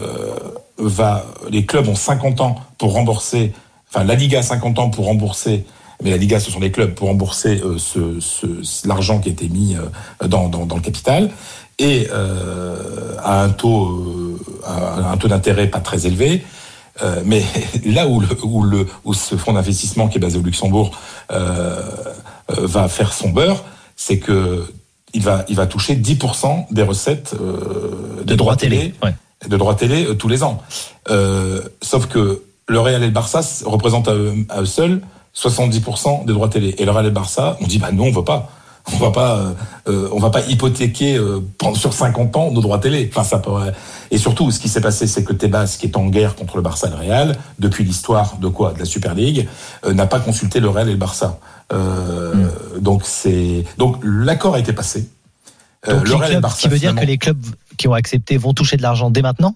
[0.77, 3.53] va, les clubs ont 50 ans pour rembourser,
[3.91, 5.65] enfin, la Liga a 50 ans pour rembourser,
[6.03, 9.33] mais la Liga, ce sont les clubs pour rembourser euh, ce, ce- l'argent qui a
[9.33, 11.31] été mis euh, dans, dans, dans le capital
[11.81, 14.37] et euh, à un taux, euh,
[14.67, 16.45] à un taux d'intérêt pas très élevé.
[17.03, 17.43] Euh, mais
[17.85, 20.91] là où, le, où, le, où ce fonds d'investissement qui est basé au Luxembourg
[21.31, 21.81] euh,
[22.51, 23.65] euh, va faire son beurre,
[23.97, 24.65] c'est que
[25.15, 29.15] il va, il va toucher 10% des recettes euh, des droits télé, Ouais.
[29.49, 30.63] de droits télé tous les ans.
[31.83, 35.01] Sauf que le Real et le Barça représentent à eux, à eux seuls
[35.35, 36.75] 70% des droits télé.
[36.79, 38.51] Et le Real et le Barça, on dit bah non, on veut pas.
[38.93, 39.53] On va pas, euh,
[39.89, 41.41] euh, on va pas hypothéquer euh,
[41.75, 43.09] sur 50 ans nos droits télé.
[43.13, 43.73] Enfin, ça pourrait.
[44.11, 46.63] Et surtout, ce qui s'est passé, c'est que Tebas, qui est en guerre contre le
[46.63, 49.49] Barça et le Real depuis l'histoire de quoi, de la Super League,
[49.85, 51.39] euh, n'a pas consulté le Real et le Barça.
[51.73, 52.49] Euh,
[52.81, 55.09] Donc c'est, donc l'accord a été passé.
[55.87, 57.47] Donc le les Real et le clubs, Barça, qui veut dire finalement- que les clubs
[57.77, 59.55] qui ont accepté vont toucher de l'argent dès maintenant?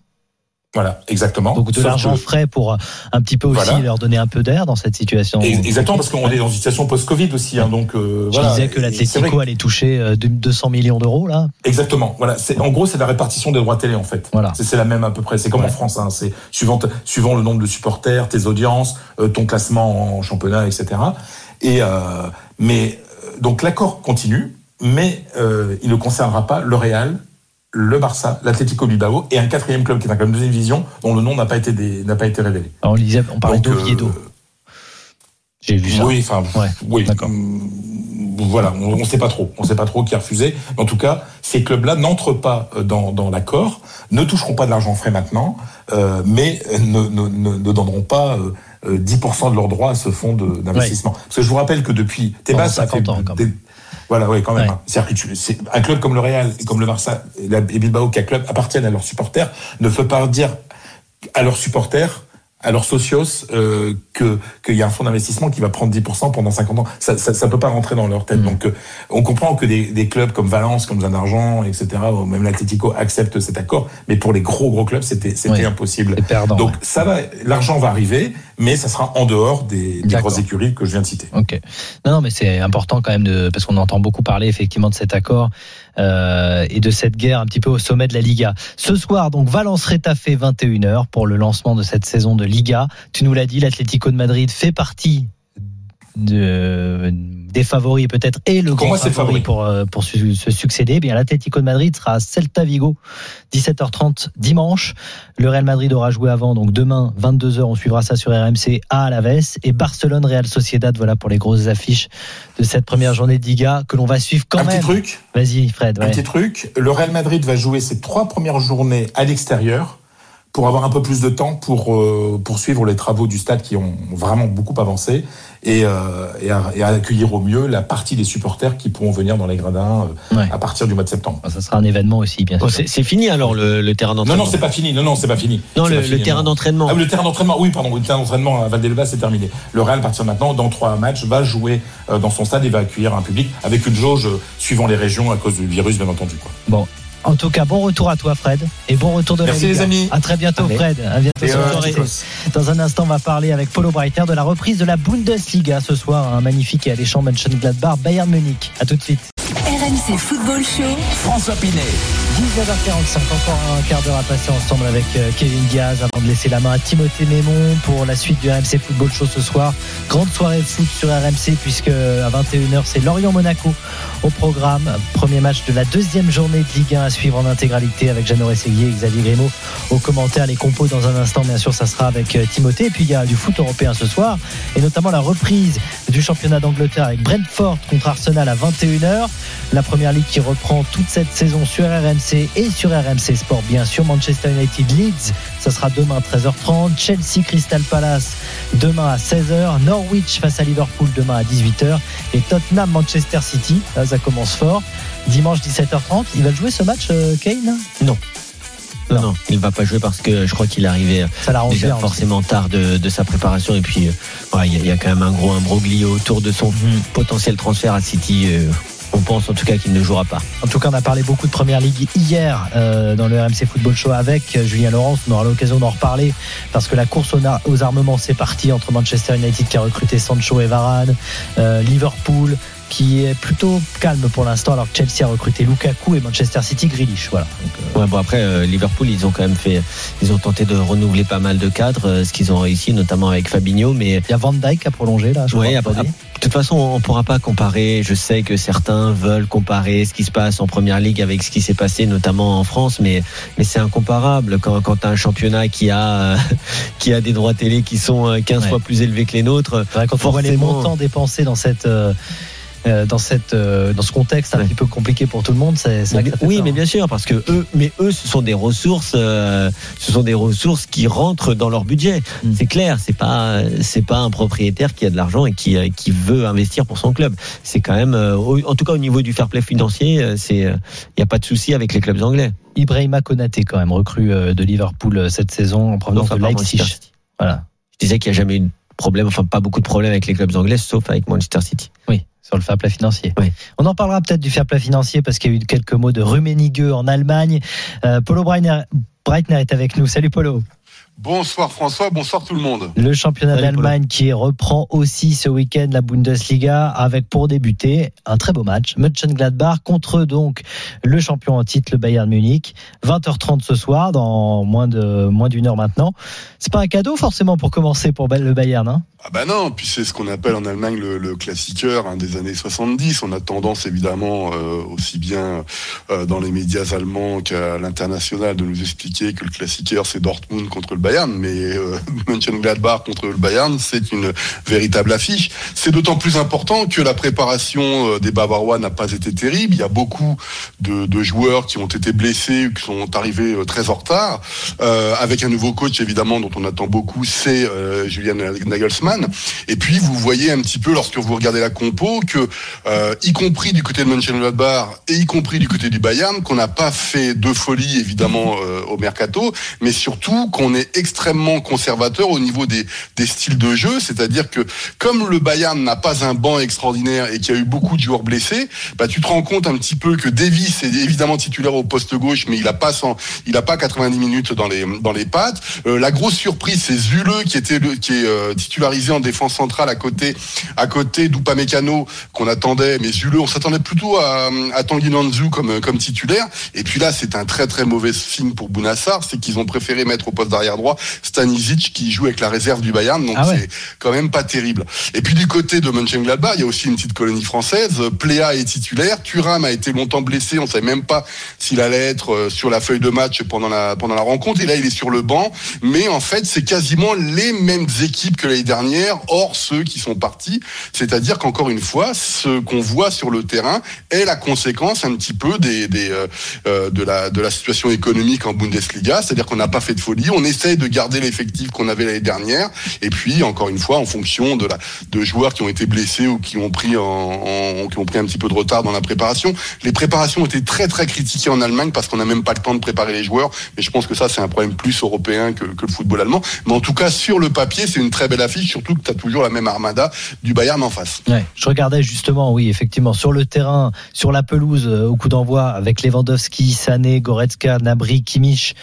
[0.74, 1.54] Voilà, exactement.
[1.54, 2.76] Donc de l'argent que- frais pour euh,
[3.12, 3.80] un petit peu aussi Voilà.
[3.80, 5.40] leur donner un peu d'air dans cette situation.
[5.42, 7.60] Ex- Exactement, parce qu'on est dans une situation post-Covid aussi.
[7.60, 8.50] Hein, donc, euh, Je voilà.
[8.54, 11.48] disais que l'Atlético allait toucher euh, deux- 200 millions d'euros là.
[11.64, 12.14] Exactement.
[12.16, 12.36] Voilà.
[12.58, 14.30] En gros c'est la répartition des droits télé en fait.
[14.32, 14.52] Voilà.
[14.54, 15.36] C'est la même à peu près.
[15.36, 15.66] C'est comme Ouais.
[15.66, 15.98] en France.
[15.98, 16.08] Hein.
[16.08, 20.86] C'est suivant suivant le nombre de supporters, tes audiences, euh, ton classement en championnat, etc.
[21.60, 22.22] Et euh,
[22.58, 27.18] mais euh, donc l'accord continue, mais euh, il ne concernera pas le Real.
[27.74, 30.84] Le Barça, l'Atlético Bilbao et un quatrième club qui est un club de deuxième division
[31.02, 32.70] dont le nom n'a pas été dé- n'a pas été révélé.
[32.82, 34.10] Alors, on, lisait, on parlait Donc, euh, d'Oviedo.
[35.60, 36.04] J'ai vu ça.
[36.04, 37.04] Oui, enfin, Ouais, oui.
[37.04, 37.28] d'accord.
[37.28, 37.60] Hum,
[38.38, 39.52] Voilà, on ne sait pas trop.
[39.56, 40.54] On sait pas trop qui a refusé.
[40.76, 44.70] En tout cas, ces clubs-là n'entrent pas euh, dans, dans l'accord, ne toucheront pas de
[44.70, 45.56] l'argent frais maintenant,
[45.92, 48.52] euh, mais ne, ne, ne, ne donneront pas euh,
[48.86, 51.12] euh, 10% de leurs droits à ce fonds d'investissement.
[51.12, 53.22] Parce que je vous rappelle que depuis Tebas, 50 fait ans.
[54.12, 54.68] Voilà, oui, quand même.
[54.68, 54.76] Ouais.
[54.86, 58.10] C'est-à-dire que tu- c'est- un club comme le Real et comme le Barça et Bilbao,
[58.10, 59.50] qui club appartiennent à leurs supporters,
[59.80, 60.50] ne peut pas dire
[61.32, 62.22] à leurs supporters,
[62.62, 66.32] à leurs socios, euh, que qu'il y a un fonds d'investissement qui va prendre 10%
[66.32, 66.84] pendant 50 ans.
[67.00, 68.40] Ça, ça, ça peut pas rentrer dans leur tête.
[68.40, 68.44] Mm.
[68.44, 68.74] Donc, euh,
[69.10, 72.92] on comprend que des, des clubs comme Valence, comme Zan d'Argent, etc., ou même l'Atlético
[72.96, 73.88] acceptent cet accord.
[74.08, 75.64] Mais pour les gros gros clubs, c'était c'était Oui.
[75.64, 76.16] impossible.
[76.28, 76.56] Perdant.
[76.56, 76.76] Donc ouais.
[76.82, 80.84] ça va, l'argent va arriver, mais ça sera en dehors des, des grosses écuries que
[80.84, 81.26] je viens de citer.
[81.32, 81.60] Ok.
[82.04, 84.94] Non, non, mais c'est important quand même de parce qu'on entend beaucoup parler effectivement de
[84.94, 85.50] cet accord
[85.98, 88.54] euh, et de cette guerre un petit peu au sommet de la Liga.
[88.76, 92.88] Ce soir, donc Valence Rétafé 21h pour le lancement de cette saison de Liga.
[93.12, 95.26] Tu nous l'as dit, l'Atlético de Madrid fait partie
[96.16, 99.40] de, des favoris peut-être et le grand favori favori.
[99.40, 100.16] pour euh, pour se
[100.50, 100.94] succéder.
[100.96, 102.96] Eh Bien l'Atlético de Madrid sera à Celta Vigo
[103.52, 104.94] 17h30 dimanche.
[105.38, 109.04] Le Real Madrid aura joué avant donc demain 22h on suivra ça sur RMC à
[109.06, 112.08] Alaves et Barcelone Real Sociedad voilà pour les grosses affiches
[112.58, 114.76] de cette première journée de Liga que l'on va suivre quand un même.
[114.78, 115.98] petit truc, Vas-y Fred.
[115.98, 116.10] Un ouais.
[116.10, 119.98] petit truc, le Real Madrid va jouer ses trois premières journées à l'extérieur
[120.52, 123.74] pour avoir un peu plus de temps pour euh, poursuivre les travaux du stade qui
[123.74, 125.24] ont vraiment beaucoup avancé
[125.62, 129.12] et, euh, et, à, et à accueillir au mieux la partie des supporters qui pourront
[129.12, 130.48] venir dans les gradins euh, Ouais.
[130.52, 131.40] à partir du mois de septembre.
[131.48, 132.70] Ça sera un événement aussi bien sûr.
[132.70, 134.92] c'est c'est fini alors le, le terrain Non, d'entraînement non, c'est pas fini.
[134.92, 135.62] Non, non, c'est pas fini.
[135.76, 136.50] Non, le, pas fini, le terrain non.
[136.50, 136.88] d'entraînement.
[136.90, 139.48] Ah, oui, le terrain d'entraînement, oui, pardon, le terrain d'entraînement à Valdebebas, c'est terminé.
[139.72, 141.80] Le Real, à partir de maintenant, dans trois matchs, va jouer
[142.10, 144.96] euh, dans son stade et va accueillir un public avec une jauge euh, suivant les
[144.96, 146.34] régions à cause du virus, bien entendu.
[146.36, 146.50] Quoi.
[146.68, 146.86] Bon.
[147.24, 149.78] En tout cas, bon retour à toi, Fred, et bon retour de Merci, la Liga.
[149.80, 150.08] les amis.
[150.10, 150.76] À très bientôt, Allez.
[150.76, 151.00] Fred.
[151.00, 152.04] À bientôt sur euh.
[152.52, 155.80] Dans un instant, on va parler avec Paulo Breiter de la reprise de la Bundesliga
[155.80, 156.34] ce soir.
[156.34, 158.72] Un magnifique et alléchant Mönchengladbach, Bayern Munich.
[158.80, 159.20] À tout de suite.
[159.52, 160.96] RMC Football Show.
[161.22, 161.80] François Pinet.
[162.36, 166.48] 19h45, encore un quart d'heure à passer ensemble avec euh, Kevin Diaz avant de laisser
[166.48, 169.74] la main à Timothée Mémon pour la suite du RMC Football Show ce soir.
[170.08, 173.74] Grande soirée de foot sur RMC puisque à 21h c'est Lorient-Monaco
[174.22, 174.90] au programme.
[175.12, 178.46] Premier match de la deuxième journée de Ligue 1 à suivre en intégralité avec Jeannot
[178.46, 179.50] Rességuier et Xavier Grimaud
[179.90, 180.46] au commentaire.
[180.46, 182.86] Les compos dans un instant, bien sûr, ça sera avec euh, Timothée.
[182.86, 184.38] Et puis il y a du foot européen ce soir
[184.76, 185.78] et notamment la reprise
[186.08, 189.28] du championnat d'Angleterre avec Brentford contre Arsenal à 21h.
[189.72, 193.84] La première ligue qui reprend toute cette saison sur RMC et sur RMC Sport, bien
[193.84, 194.04] sûr.
[194.04, 196.90] Manchester United Leeds, ça sera demain 13h30.
[196.96, 198.32] Chelsea Crystal Palace
[198.74, 199.82] demain à 16h.
[199.84, 201.98] Norwich face à Liverpool demain à 18h.
[202.34, 204.82] Et Tottenham Manchester City, là ça commence fort.
[205.28, 206.24] Dimanche 17h30.
[206.34, 207.76] Il va jouer ce match, euh, Kane?
[208.02, 208.16] Non.
[209.10, 211.74] Non, non, il va pas jouer parce que je crois qu'il est arrivé Ça l'arrange
[211.74, 211.96] déjà bien.
[211.98, 214.90] forcément tard de, de sa préparation et puis euh, ouais, il y, a- il y
[214.90, 217.00] a quand même un gros imbroglio autour de son Mhm.
[217.12, 218.46] potentiel transfert à City.
[218.48, 218.70] euh,
[219.14, 220.38] On pense en tout cas qu'il ne jouera pas.
[220.62, 223.66] En tout cas, on a parlé beaucoup de Première Ligue hier euh, dans le RMC
[223.70, 225.20] Football Show avec euh, Julien Laurence.
[225.28, 226.32] On aura l'occasion d'en reparler
[226.72, 229.80] parce que la course aux, ar- aux armements c'est parti entre Manchester United qui a
[229.82, 231.14] recruté Sancho et Varane,
[231.58, 232.56] euh, Liverpool
[232.92, 236.88] qui est plutôt calme pour l'instant alors que Chelsea a recruté Lukaku et Manchester City
[236.88, 237.28] Grealish.
[237.30, 237.46] Voilà.
[237.62, 239.80] Donc, euh, Ouais, bon après euh, Liverpool, ils ont quand même fait,
[240.20, 243.30] ils ont tenté de renouveler pas mal de cadres, euh, ce qu'ils ont réussi, notamment
[243.30, 245.46] avec Fabinho, mais il y a Van Dijk qui a prolongé là.
[245.46, 246.12] Je Ouais, crois, aujourd'hui.
[246.34, 248.02] De toute façon, on ne pourra pas comparer.
[248.04, 251.50] Je sais que certains veulent comparer ce qui se passe en première ligue avec ce
[251.50, 253.22] qui s'est passé notamment en France, mais,
[253.56, 256.36] mais c'est incomparable quand, quand tu as un championnat qui a,
[256.98, 258.68] qui a des droits télé qui sont euh, 15 Ouais.
[258.68, 259.84] fois plus élevés que les nôtres.
[259.94, 260.72] Quand on voit les Forcément.
[260.74, 261.86] montants dépensés dans cette
[262.86, 264.64] euh, dans cette euh, dans ce contexte un Ouais.
[264.66, 266.74] petit peu compliqué pour tout le monde, c'est c'est ça fait Oui, peur, mais hein.
[266.74, 270.34] bien sûr, parce que eux, mais eux, ce sont des ressources, euh, ce sont des
[270.34, 272.22] ressources qui rentrent dans leur budget.
[272.44, 272.52] Mm.
[272.54, 275.88] C'est clair, c'est pas, c'est pas un propriétaire qui a de l'argent et qui, euh,
[275.94, 277.34] qui veut investir pour son club.
[277.62, 280.78] C'est quand même, euh, en tout cas au niveau du fair play financier, c'est, il
[281.18, 282.52] n'y a pas de souci avec les clubs anglais.
[282.76, 286.82] Ibrahima Konaté quand même recrue de Liverpool cette saison en provenance Sauf de Leipzig.
[287.38, 287.64] Voilà.
[287.92, 290.26] Je disais qu'il n'y a jamais eu de problème, enfin pas beaucoup de problèmes avec
[290.26, 291.90] les clubs anglais, sauf avec Manchester City.
[292.08, 293.32] Oui, sur le fair play financier.
[293.38, 293.52] Oui.
[293.78, 296.12] On en parlera peut-être du fair play financier parce qu'il y a eu quelques mots
[296.12, 297.60] de Rummenigge en Allemagne.
[298.04, 298.82] Euh, Polo Breitner,
[299.24, 300.06] Breitner est avec nous.
[300.06, 300.62] Salut Polo.
[301.18, 302.90] Bonsoir François, bonsoir tout le monde.
[302.96, 308.52] Le championnat d'Allemagne qui reprend aussi ce week-end la Bundesliga avec pour débuter un très
[308.52, 308.96] beau match.
[308.96, 310.62] Mönchengladbach contre donc
[311.04, 312.74] le champion en titre, le Bayern Munich.
[313.06, 316.12] 20h30 ce soir, dans moins de moins d'une heure maintenant.
[316.58, 319.02] C'est pas un cadeau forcément pour commencer pour le Bayern, hein?
[319.24, 322.36] Ah bah non, puis c'est ce qu'on appelle en Allemagne le, le classiqueur hein, des
[322.36, 323.22] années 70.
[323.22, 325.64] On a tendance évidemment euh, aussi bien
[326.10, 330.68] euh, dans les médias allemands qu'à l'international de nous expliquer que le classiqueur c'est Dortmund
[330.68, 331.98] contre le Bayern, mais euh,
[332.28, 334.32] Mönchengladbach contre le Bayern c'est une
[334.66, 335.50] véritable affiche.
[335.74, 339.74] C'est d'autant plus important que la préparation euh, des Bavarois n'a pas été terrible.
[339.74, 340.36] Il y a beaucoup
[340.80, 344.40] de, joueurs qui ont été blessés qui sont arrivés euh, très en retard.
[344.80, 347.68] Euh, avec un nouveau coach évidemment dont on attend beaucoup, c'est
[348.06, 348.34] Julian
[348.66, 349.26] Nagelsmann.
[349.68, 352.48] Et puis vous voyez un petit peu lorsque vous regardez la compo que,
[353.22, 356.68] y compris du côté de Mönchengladbach et y compris du côté du Bayern, qu'on n'a
[356.68, 358.56] pas fait de folie évidemment
[358.88, 362.86] au mercato, mais surtout qu'on est extrêmement conservateur au niveau des,
[363.16, 364.60] des styles de jeu, c'est-à-dire que
[364.98, 368.02] comme le Bayern n'a pas un banc extraordinaire et qu'il y a eu beaucoup de
[368.02, 371.74] joueurs blessés, bah, tu te rends compte un petit peu que Davis est évidemment titulaire
[371.74, 373.16] au poste gauche, mais il a pas 100
[373.46, 375.60] il a pas 90 minutes dans les dans les pattes.
[375.86, 379.54] Euh, la grosse surprise, c'est Zule qui était le, qui est euh, titularisé en défense
[379.54, 380.36] centrale à côté
[380.76, 385.80] à côté d'Upamecano qu'on attendait, mais Zule, on s'attendait plutôt à, à Tanguy Nanzu comme
[385.80, 386.46] comme titulaire.
[386.74, 390.04] Et puis là, c'est un très très mauvais signe pour Bounassar, c'est qu'ils ont préféré
[390.04, 393.48] mettre au poste d'arrière droit Stanisic qui joue avec la réserve du Bayern, donc Ah
[393.48, 393.58] ouais.
[393.60, 393.68] c'est
[393.98, 394.84] quand même pas terrible.
[395.14, 398.00] Et puis du côté de Mönchengladbach, il y a aussi une petite colonie française.
[398.18, 399.22] Pléa est titulaire.
[399.22, 400.58] Thuram a été longtemps blessé.
[400.58, 401.24] On savait même pas
[401.58, 404.60] s'il allait être euh, sur la feuille de match pendant la pendant la rencontre.
[404.60, 405.52] Et là, il est sur le banc.
[405.82, 410.14] Mais en fait, c'est quasiment les mêmes équipes que l'année dernière, hors ceux qui sont
[410.14, 410.60] partis.
[410.92, 413.80] C'est-à-dire qu'encore une fois, ce qu'on voit sur le terrain
[414.10, 416.26] est la conséquence un petit peu des, des euh,
[416.66, 419.22] euh, de la de la situation économique en Bundesliga.
[419.22, 420.30] C'est-à-dire qu'on n'a pas fait de folie.
[420.32, 420.44] On
[420.76, 422.70] de garder l'effectif qu'on avait l'année dernière.
[423.00, 424.78] Et puis, encore une fois, en fonction de la
[425.10, 428.24] de joueurs qui ont été blessés ou qui ont pris en, qui ont pris un
[428.24, 429.54] petit peu de retard dans la préparation.
[429.82, 432.74] Les préparations été très très critiquées en Allemagne parce qu'on n'a même pas le temps
[432.74, 433.50] de préparer les joueurs.
[433.76, 436.42] Mais je pense que ça c'est un problème plus européen que, que le football allemand.
[436.66, 439.10] Mais en tout cas sur le papier c'est une très belle affiche, surtout que tu
[439.10, 440.10] as toujours la même armada
[440.42, 441.22] du Bayern en face.
[441.54, 445.68] Je regardais justement, oui, effectivement, sur le terrain, sur la pelouse, euh, au coup d'envoi,
[445.68, 448.74] avec Lewandowski, Sané, Goretzka, Nabri, Kimmich,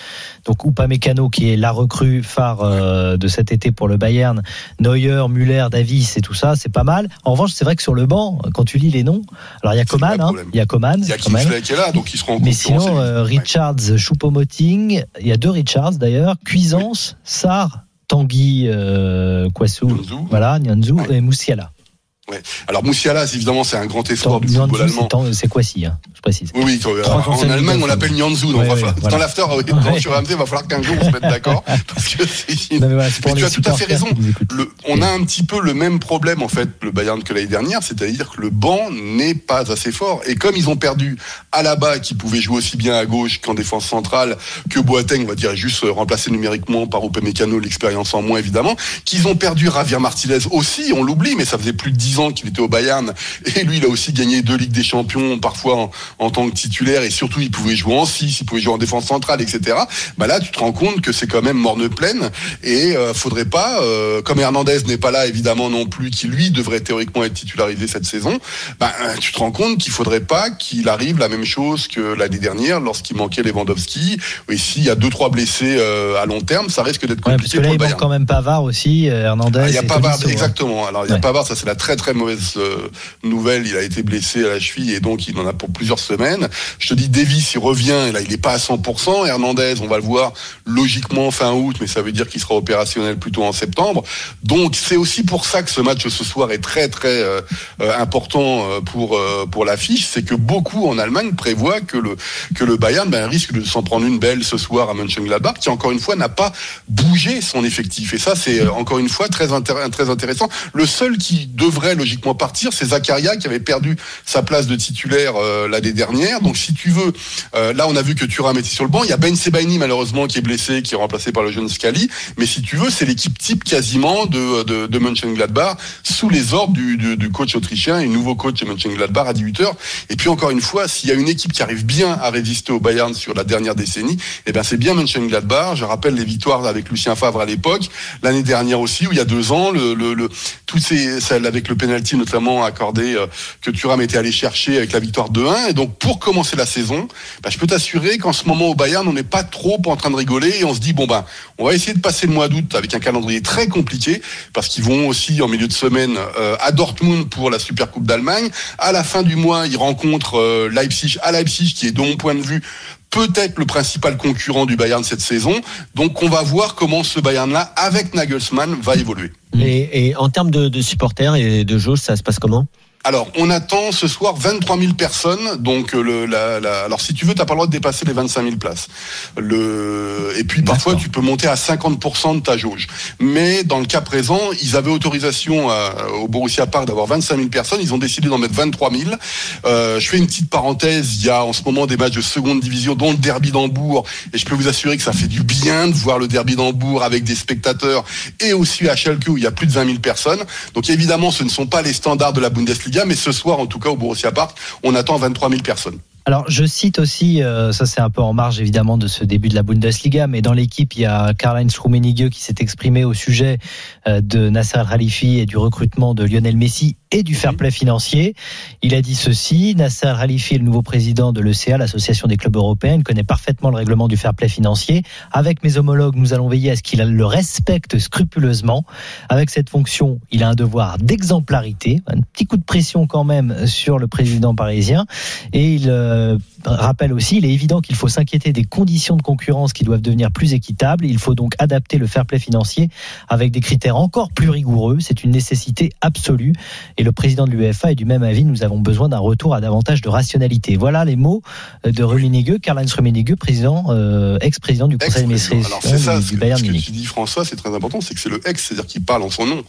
[0.45, 4.41] donc Upamecano qui est la recrue phare euh, de cet été pour le Bayern,
[4.79, 7.09] Neuer, Müller, Davis et tout ça, c'est pas mal.
[7.23, 9.21] En revanche, c'est vrai que sur le banc, quand tu lis les noms,
[9.63, 11.17] alors il y a Coman, hein, il y a Coman, Il y a.
[11.17, 13.23] Kingsley qui est là, donc ils seront en Mais sinon, euh.
[13.23, 19.47] Richards, Choupo-Moting, il y a deux Richards d'ailleurs, Cuisance, Sarr, Tanguy, euh,
[20.29, 21.17] voilà, Nyanzu Ouais.
[21.17, 21.71] et Moussiala.
[22.29, 22.41] Ouais.
[22.67, 25.07] Alors Moussiala, évidemment, c'est un grand espoir du football allemand.
[25.33, 26.51] c'est Kouassi, hein, je précise.
[26.55, 28.09] Oui, euh, en Allemagne, on l'appelle.
[28.09, 28.91] Donc voilà.
[29.09, 31.63] Dans l'after, euh, sur il va falloir qu'un jour on se mette d'accord.
[31.63, 32.23] parce que
[33.35, 34.07] tu as tout à fait raison.
[34.87, 37.81] on a un petit peu le même problème en fait le Bayern que l'année dernière,
[37.83, 40.21] c'est-à-dire que le banc n'est pas assez fort.
[40.25, 41.17] Et comme ils ont perdu
[41.51, 44.37] Alaba qui pouvait jouer aussi bien à gauche qu'en défense centrale,
[44.69, 48.75] que Boateng, on va dire juste euh, remplacé numériquement par Upamecano, l'expérience en moins évidemment,
[49.05, 52.31] qu'ils ont perdu Javier Martinez aussi, on l'oublie, mais ça faisait plus de dix ans
[52.31, 53.13] qu'il était au Bayern
[53.55, 56.53] et lui il a aussi gagné deux Ligues des Champions, parfois en, en tant que
[56.55, 59.77] titulaire et surtout il pouvait jouer en 6, il pouvait jouer en défense centrale, etc.
[60.17, 62.29] Bah là, tu te rends compte que c'est quand même morne pleine
[62.63, 66.51] et euh, faudrait pas, euh, comme Hernandez n'est pas là évidemment non plus, qui lui
[66.51, 68.39] devrait théoriquement être titularisé cette saison,
[68.79, 72.13] bah, euh, tu te rends compte qu'il faudrait pas qu'il arrive la même chose que
[72.13, 74.17] l'année dernière lorsqu'il manquait Lewandowski.
[74.49, 77.33] Et s'il y a deux trois blessés euh, à long terme, ça risque d'être Ouais,
[77.33, 79.59] compliqué parce que là, pour le il manque quand même Pavard aussi, euh, Hernandez.
[79.63, 80.31] Ah, Il y a Pavard, Tolisso, hein.
[80.31, 80.87] exactement.
[80.87, 81.21] Alors il y a Ouais.
[81.21, 82.89] Pavard, ça c'est la très très mauvaise euh,
[83.23, 83.65] nouvelle.
[83.67, 85.99] Il a été blessé à la cheville et donc il en a pour plusieurs
[86.79, 89.27] Je te dis, Davis, il revient et là il est pas à 100%.
[89.27, 90.33] Hernandez, on va le voir
[90.65, 94.03] logiquement fin août, mais ça veut dire qu'il sera opérationnel plutôt en septembre.
[94.43, 97.41] Donc c'est aussi pour ça que ce match ce soir est très très euh,
[97.81, 99.19] euh, important euh, pour
[99.51, 102.15] pour l'affiche, c'est que beaucoup en Allemagne prévoient que le
[102.55, 105.69] que le Bayern ben, risque de s'en prendre une belle ce soir à Mönchengladbach, qui
[105.69, 106.51] encore une fois n'a pas
[106.87, 108.13] bougé son effectif.
[108.13, 110.49] Et ça c'est encore une fois très très intéressant.
[110.73, 115.33] Le seul qui devrait logiquement partir, c'est Zakaria qui avait perdu sa place de titulaire
[115.35, 115.93] euh, l'année
[116.41, 117.11] Donc si tu veux,
[117.55, 119.03] euh, là on a vu que Thuram était sur le banc.
[119.03, 121.67] Il y a Ben Sebaini malheureusement qui est blessé, qui est remplacé par le jeune
[121.67, 122.09] Scali.
[122.37, 126.73] Mais si tu veux, c'est l'équipe type quasiment de, de, de Mönchengladbach sous les ordres
[126.73, 129.71] du, du, du coach autrichien et nouveau coach de Mönchengladbach à 18h.
[130.09, 132.71] Et puis encore une fois, s'il y a une équipe qui arrive bien à résister
[132.71, 135.75] au Bayern sur la dernière décennie, eh bien c'est bien Mönchengladbach.
[135.75, 137.89] Je rappelle les victoires avec Lucien Favre à l'époque,
[138.23, 140.29] l'année dernière aussi, où il y a deux ans, le, le, le
[140.65, 143.27] toutes ces, celles avec le penalty notamment accordé euh,
[143.61, 145.69] que Thuram était allé chercher avec la victoire 2-1.
[145.69, 147.07] Et donc pour commencer la saison,
[147.41, 150.11] bah, je peux t'assurer qu'en ce moment au Bayern, on n'est pas trop en train
[150.11, 151.25] de rigoler et on se dit bon ben,
[151.57, 154.21] on va essayer de passer le mois d'août avec un calendrier très compliqué
[154.53, 158.05] parce qu'ils vont aussi en milieu de semaine euh, à Dortmund pour la Super Coupe
[158.05, 158.49] d'Allemagne.
[158.77, 162.15] À la fin du mois, ils rencontrent euh, Leipzig à Leipzig, qui est de mon
[162.15, 162.61] point de vue
[163.09, 165.61] peut-être le principal concurrent du Bayern cette saison.
[165.95, 169.31] Donc on va voir comment ce Bayern-là, avec Nagelsmann, va évoluer.
[169.59, 172.67] Et, et en termes de, de supporters et de jauge, ça se passe comment?
[173.05, 175.55] Alors, on attend ce soir 23 000 personnes.
[175.59, 178.05] Donc, euh, le, la, la- alors si tu veux, t'as pas le droit de dépasser
[178.05, 178.87] les 25 000 places.
[179.37, 182.87] Le, et puis parfois, tu peux monter à 50% de ta jauge.
[183.21, 187.47] Mais dans le cas présent, ils avaient autorisation à- au Borussia Park d'avoir 25 000
[187.47, 187.79] personnes.
[187.81, 189.11] Ils ont décidé d'en mettre 23 000.
[189.65, 191.15] Euh, je fais une petite parenthèse.
[191.21, 194.05] Il y a en ce moment des matchs de seconde division, dont le derby d'Hambourg.
[194.33, 197.01] Et je peux vous assurer que ça fait du bien de voir le derby d'Hambourg
[197.01, 198.03] avec des spectateurs
[198.41, 200.39] et aussi à Schalke où il y a plus de 20 000 personnes.
[200.73, 203.65] Donc évidemment, ce ne sont pas les standards de la Bundesliga, mais ce soir, en
[203.65, 205.99] tout cas au Borussia Park, on attend 23 000 personnes.
[206.25, 209.49] Alors, je cite aussi, euh, ça c'est un peu en marge évidemment de ce début
[209.49, 213.15] de la Bundesliga, mais dans l'équipe, il y a Karl-Heinz Rummenigge qui s'est exprimé au
[213.15, 213.57] sujet
[214.07, 218.35] euh, de Nasser Al-Khalifi et du recrutement de Lionel Messi et du fair play financier.
[218.81, 222.55] Il a dit ceci, Nasser Al-Khalifi est le nouveau président de l'ECA, l'Association des clubs
[222.55, 225.03] européens, il connaît parfaitement le règlement du fair play financier.
[225.31, 228.85] Avec mes homologues, nous allons veiller à ce qu'il le respecte scrupuleusement.
[229.29, 233.65] Avec cette fonction, il a un devoir d'exemplarité, un petit coup de pression quand même
[233.65, 235.05] sur le président parisien.
[235.53, 239.73] Et il euh, rappelle aussi, il est évident qu'il faut s'inquiéter des conditions de concurrence
[239.73, 241.05] qui doivent devenir plus équitables.
[241.05, 242.89] Il faut donc adapter le fair play financier
[243.27, 244.97] avec des critères encore plus rigoureux.
[244.99, 246.53] C'est une nécessité absolue.
[246.97, 248.43] Et le président de l'UEFA est du même avis.
[248.43, 250.75] Nous avons besoin d'un retour à davantage de rationalité.
[250.77, 251.41] Voilà les mots
[251.83, 255.65] de Rummenigge, Karl-Heinz Rummenigge, président, euh, ex-président du conseil Ex-président.
[255.67, 256.85] Alors c'est ça, d'administration du, ce du que, Bayern ce que Munich.
[256.85, 259.29] tu dis François, c'est très important, c'est que c'est le ex, c'est-à-dire qu'il parle en
[259.29, 259.63] son nom.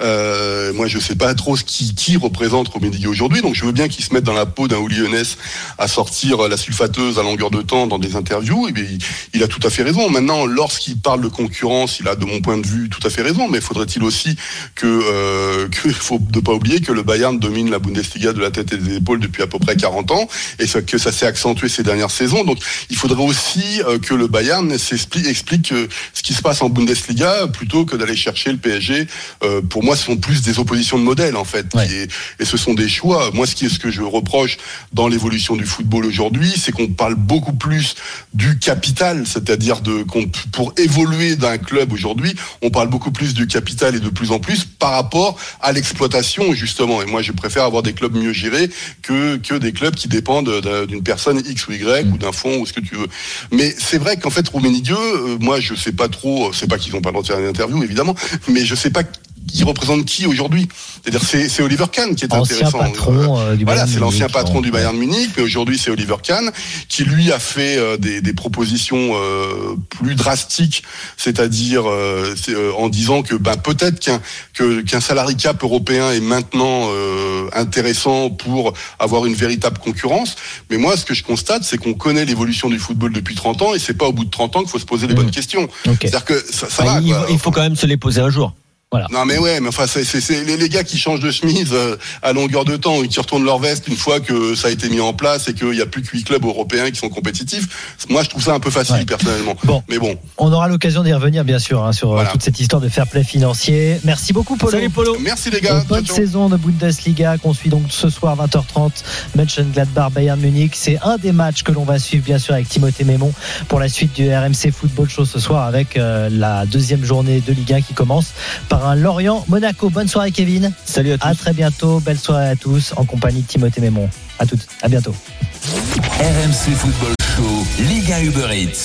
[0.00, 3.72] Euh, moi, je sais pas trop ce qui, qui représente Rummenigge aujourd'hui, donc je veux
[3.72, 5.36] bien qu'il se mette dans la peau d'un Hoeneß
[5.78, 8.68] à sortir la sulfateuse à longueur de temps dans des interviews.
[8.68, 8.98] Et bien, il,
[9.34, 10.08] il a tout à fait raison.
[10.10, 13.22] Maintenant, lorsqu'il parle de concurrence, il a, de mon point de vue, tout à fait
[13.22, 13.48] raison.
[13.48, 14.36] Mais faudrait-il aussi
[14.74, 18.50] que, euh, que faut ne pas oublier que le Bayern domine la Bundesliga de la
[18.50, 20.28] tête et des épaules depuis à peu près 40 ans,
[20.58, 22.44] et que ça s'est accentué ces dernières saisons.
[22.44, 22.58] Donc,
[22.90, 27.46] il faudrait aussi euh, que le Bayern explique euh, ce qui se passe en Bundesliga
[27.48, 29.06] plutôt que d'aller chercher le PSG.
[29.42, 31.86] Euh, pour moi, ce sont plus des oppositions de modèles en fait, Ouais.
[31.90, 32.08] et,
[32.40, 33.30] et ce sont des choix.
[33.32, 34.56] Moi, ce qui est ce que je reproche
[34.92, 36.23] dans l'évolution du football aujourd'hui,
[36.56, 37.94] c'est qu'on parle beaucoup plus
[38.32, 40.04] du capital, c'est-à-dire de
[40.52, 44.38] pour évoluer d'un club aujourd'hui, on parle beaucoup plus du capital et de plus en
[44.38, 47.02] plus par rapport à l'exploitation justement.
[47.02, 48.70] Et moi, je préfère avoir des clubs mieux gérés
[49.02, 52.58] que que des clubs qui dépendent d'un- d'une personne X ou Y ou d'un fonds
[52.60, 53.08] ou ce que tu veux.
[53.52, 56.52] Mais c'est vrai qu'en fait, Rummenigge, euh, moi, je sais pas trop.
[56.52, 58.14] C'est pas qu'ils ont pas le droit de faire une interview, évidemment,
[58.48, 59.02] mais je sais pas
[59.46, 60.68] qui représente qui aujourd'hui.
[61.02, 62.78] C'est-à-dire, c'est c'est Oliver Kahn qui est Ancien intéressant.
[62.78, 64.60] patron euh, du Voilà, c'est l'ancien Munich, patron bon.
[64.62, 66.50] du Bayern Munich, mais aujourd'hui c'est Oliver Kahn
[66.88, 70.82] qui lui a fait euh, des, des propositions euh, plus drastiques,
[71.16, 74.20] c'est-à-dire euh, c'est, euh, en disant que ben peut-être qu'un
[74.54, 80.36] que- qu'un salary cap européen est maintenant euh, intéressant pour avoir une véritable concurrence.
[80.70, 83.74] Mais moi, ce que je constate, c'est qu'on connaît l'évolution du football depuis 30 ans
[83.74, 85.20] et c'est pas au bout de 30 ans qu'il faut se poser les Mhm.
[85.20, 85.68] bonnes questions.
[85.84, 87.00] C'est-à-dire que ça, ça Bah, va.
[87.00, 87.26] il, quoi.
[87.30, 88.52] il faut quand même se les poser un jour.
[88.94, 89.06] Voilà.
[89.10, 91.70] Non mais ouais, mais enfin c'est c'est- c'est les, les gars qui changent de chemise
[91.72, 94.70] euh, à longueur de temps et qui retournent leur veste une fois que ça a
[94.70, 97.08] été mis en place et qu'il n'y a plus que huit clubs européens qui sont
[97.08, 97.96] compétitifs.
[98.08, 99.04] Moi je trouve ça un peu facile Ouais.
[99.04, 99.56] personnellement.
[99.64, 99.82] Bon.
[99.88, 102.30] Mais bon, On aura l'occasion d'y revenir, bien sûr, hein, sur euh, Voilà.
[102.30, 103.98] toute cette histoire de fair play financier.
[104.04, 104.70] Merci beaucoup, Polo.
[104.72, 105.16] Salut Polo.
[105.20, 105.82] merci les gars.
[105.88, 106.14] bonne ciao.
[106.16, 108.90] saison de Bundesliga qu'on suit donc ce soir 20h30
[109.36, 113.04] Mönchengladbach Bayern Munich c'est un des matchs que l'on va suivre bien sûr avec Timothée
[113.04, 113.32] Mémon
[113.68, 117.52] pour la suite du RMC Football Show ce soir avec euh, la deuxième journée de
[117.52, 118.32] Ligue 1 qui commence
[118.68, 119.88] par Lorient Monaco.
[119.88, 120.72] Bonne soirée Kevin.
[120.84, 121.26] Salut à tous.
[121.26, 122.00] à très bientôt.
[122.00, 124.08] Belle soirée à tous en compagnie de Timothée Mémon.
[124.38, 124.66] À toutes.
[124.82, 125.14] À bientôt.
[126.20, 128.82] RMC Football Show, Liga Uber Eats.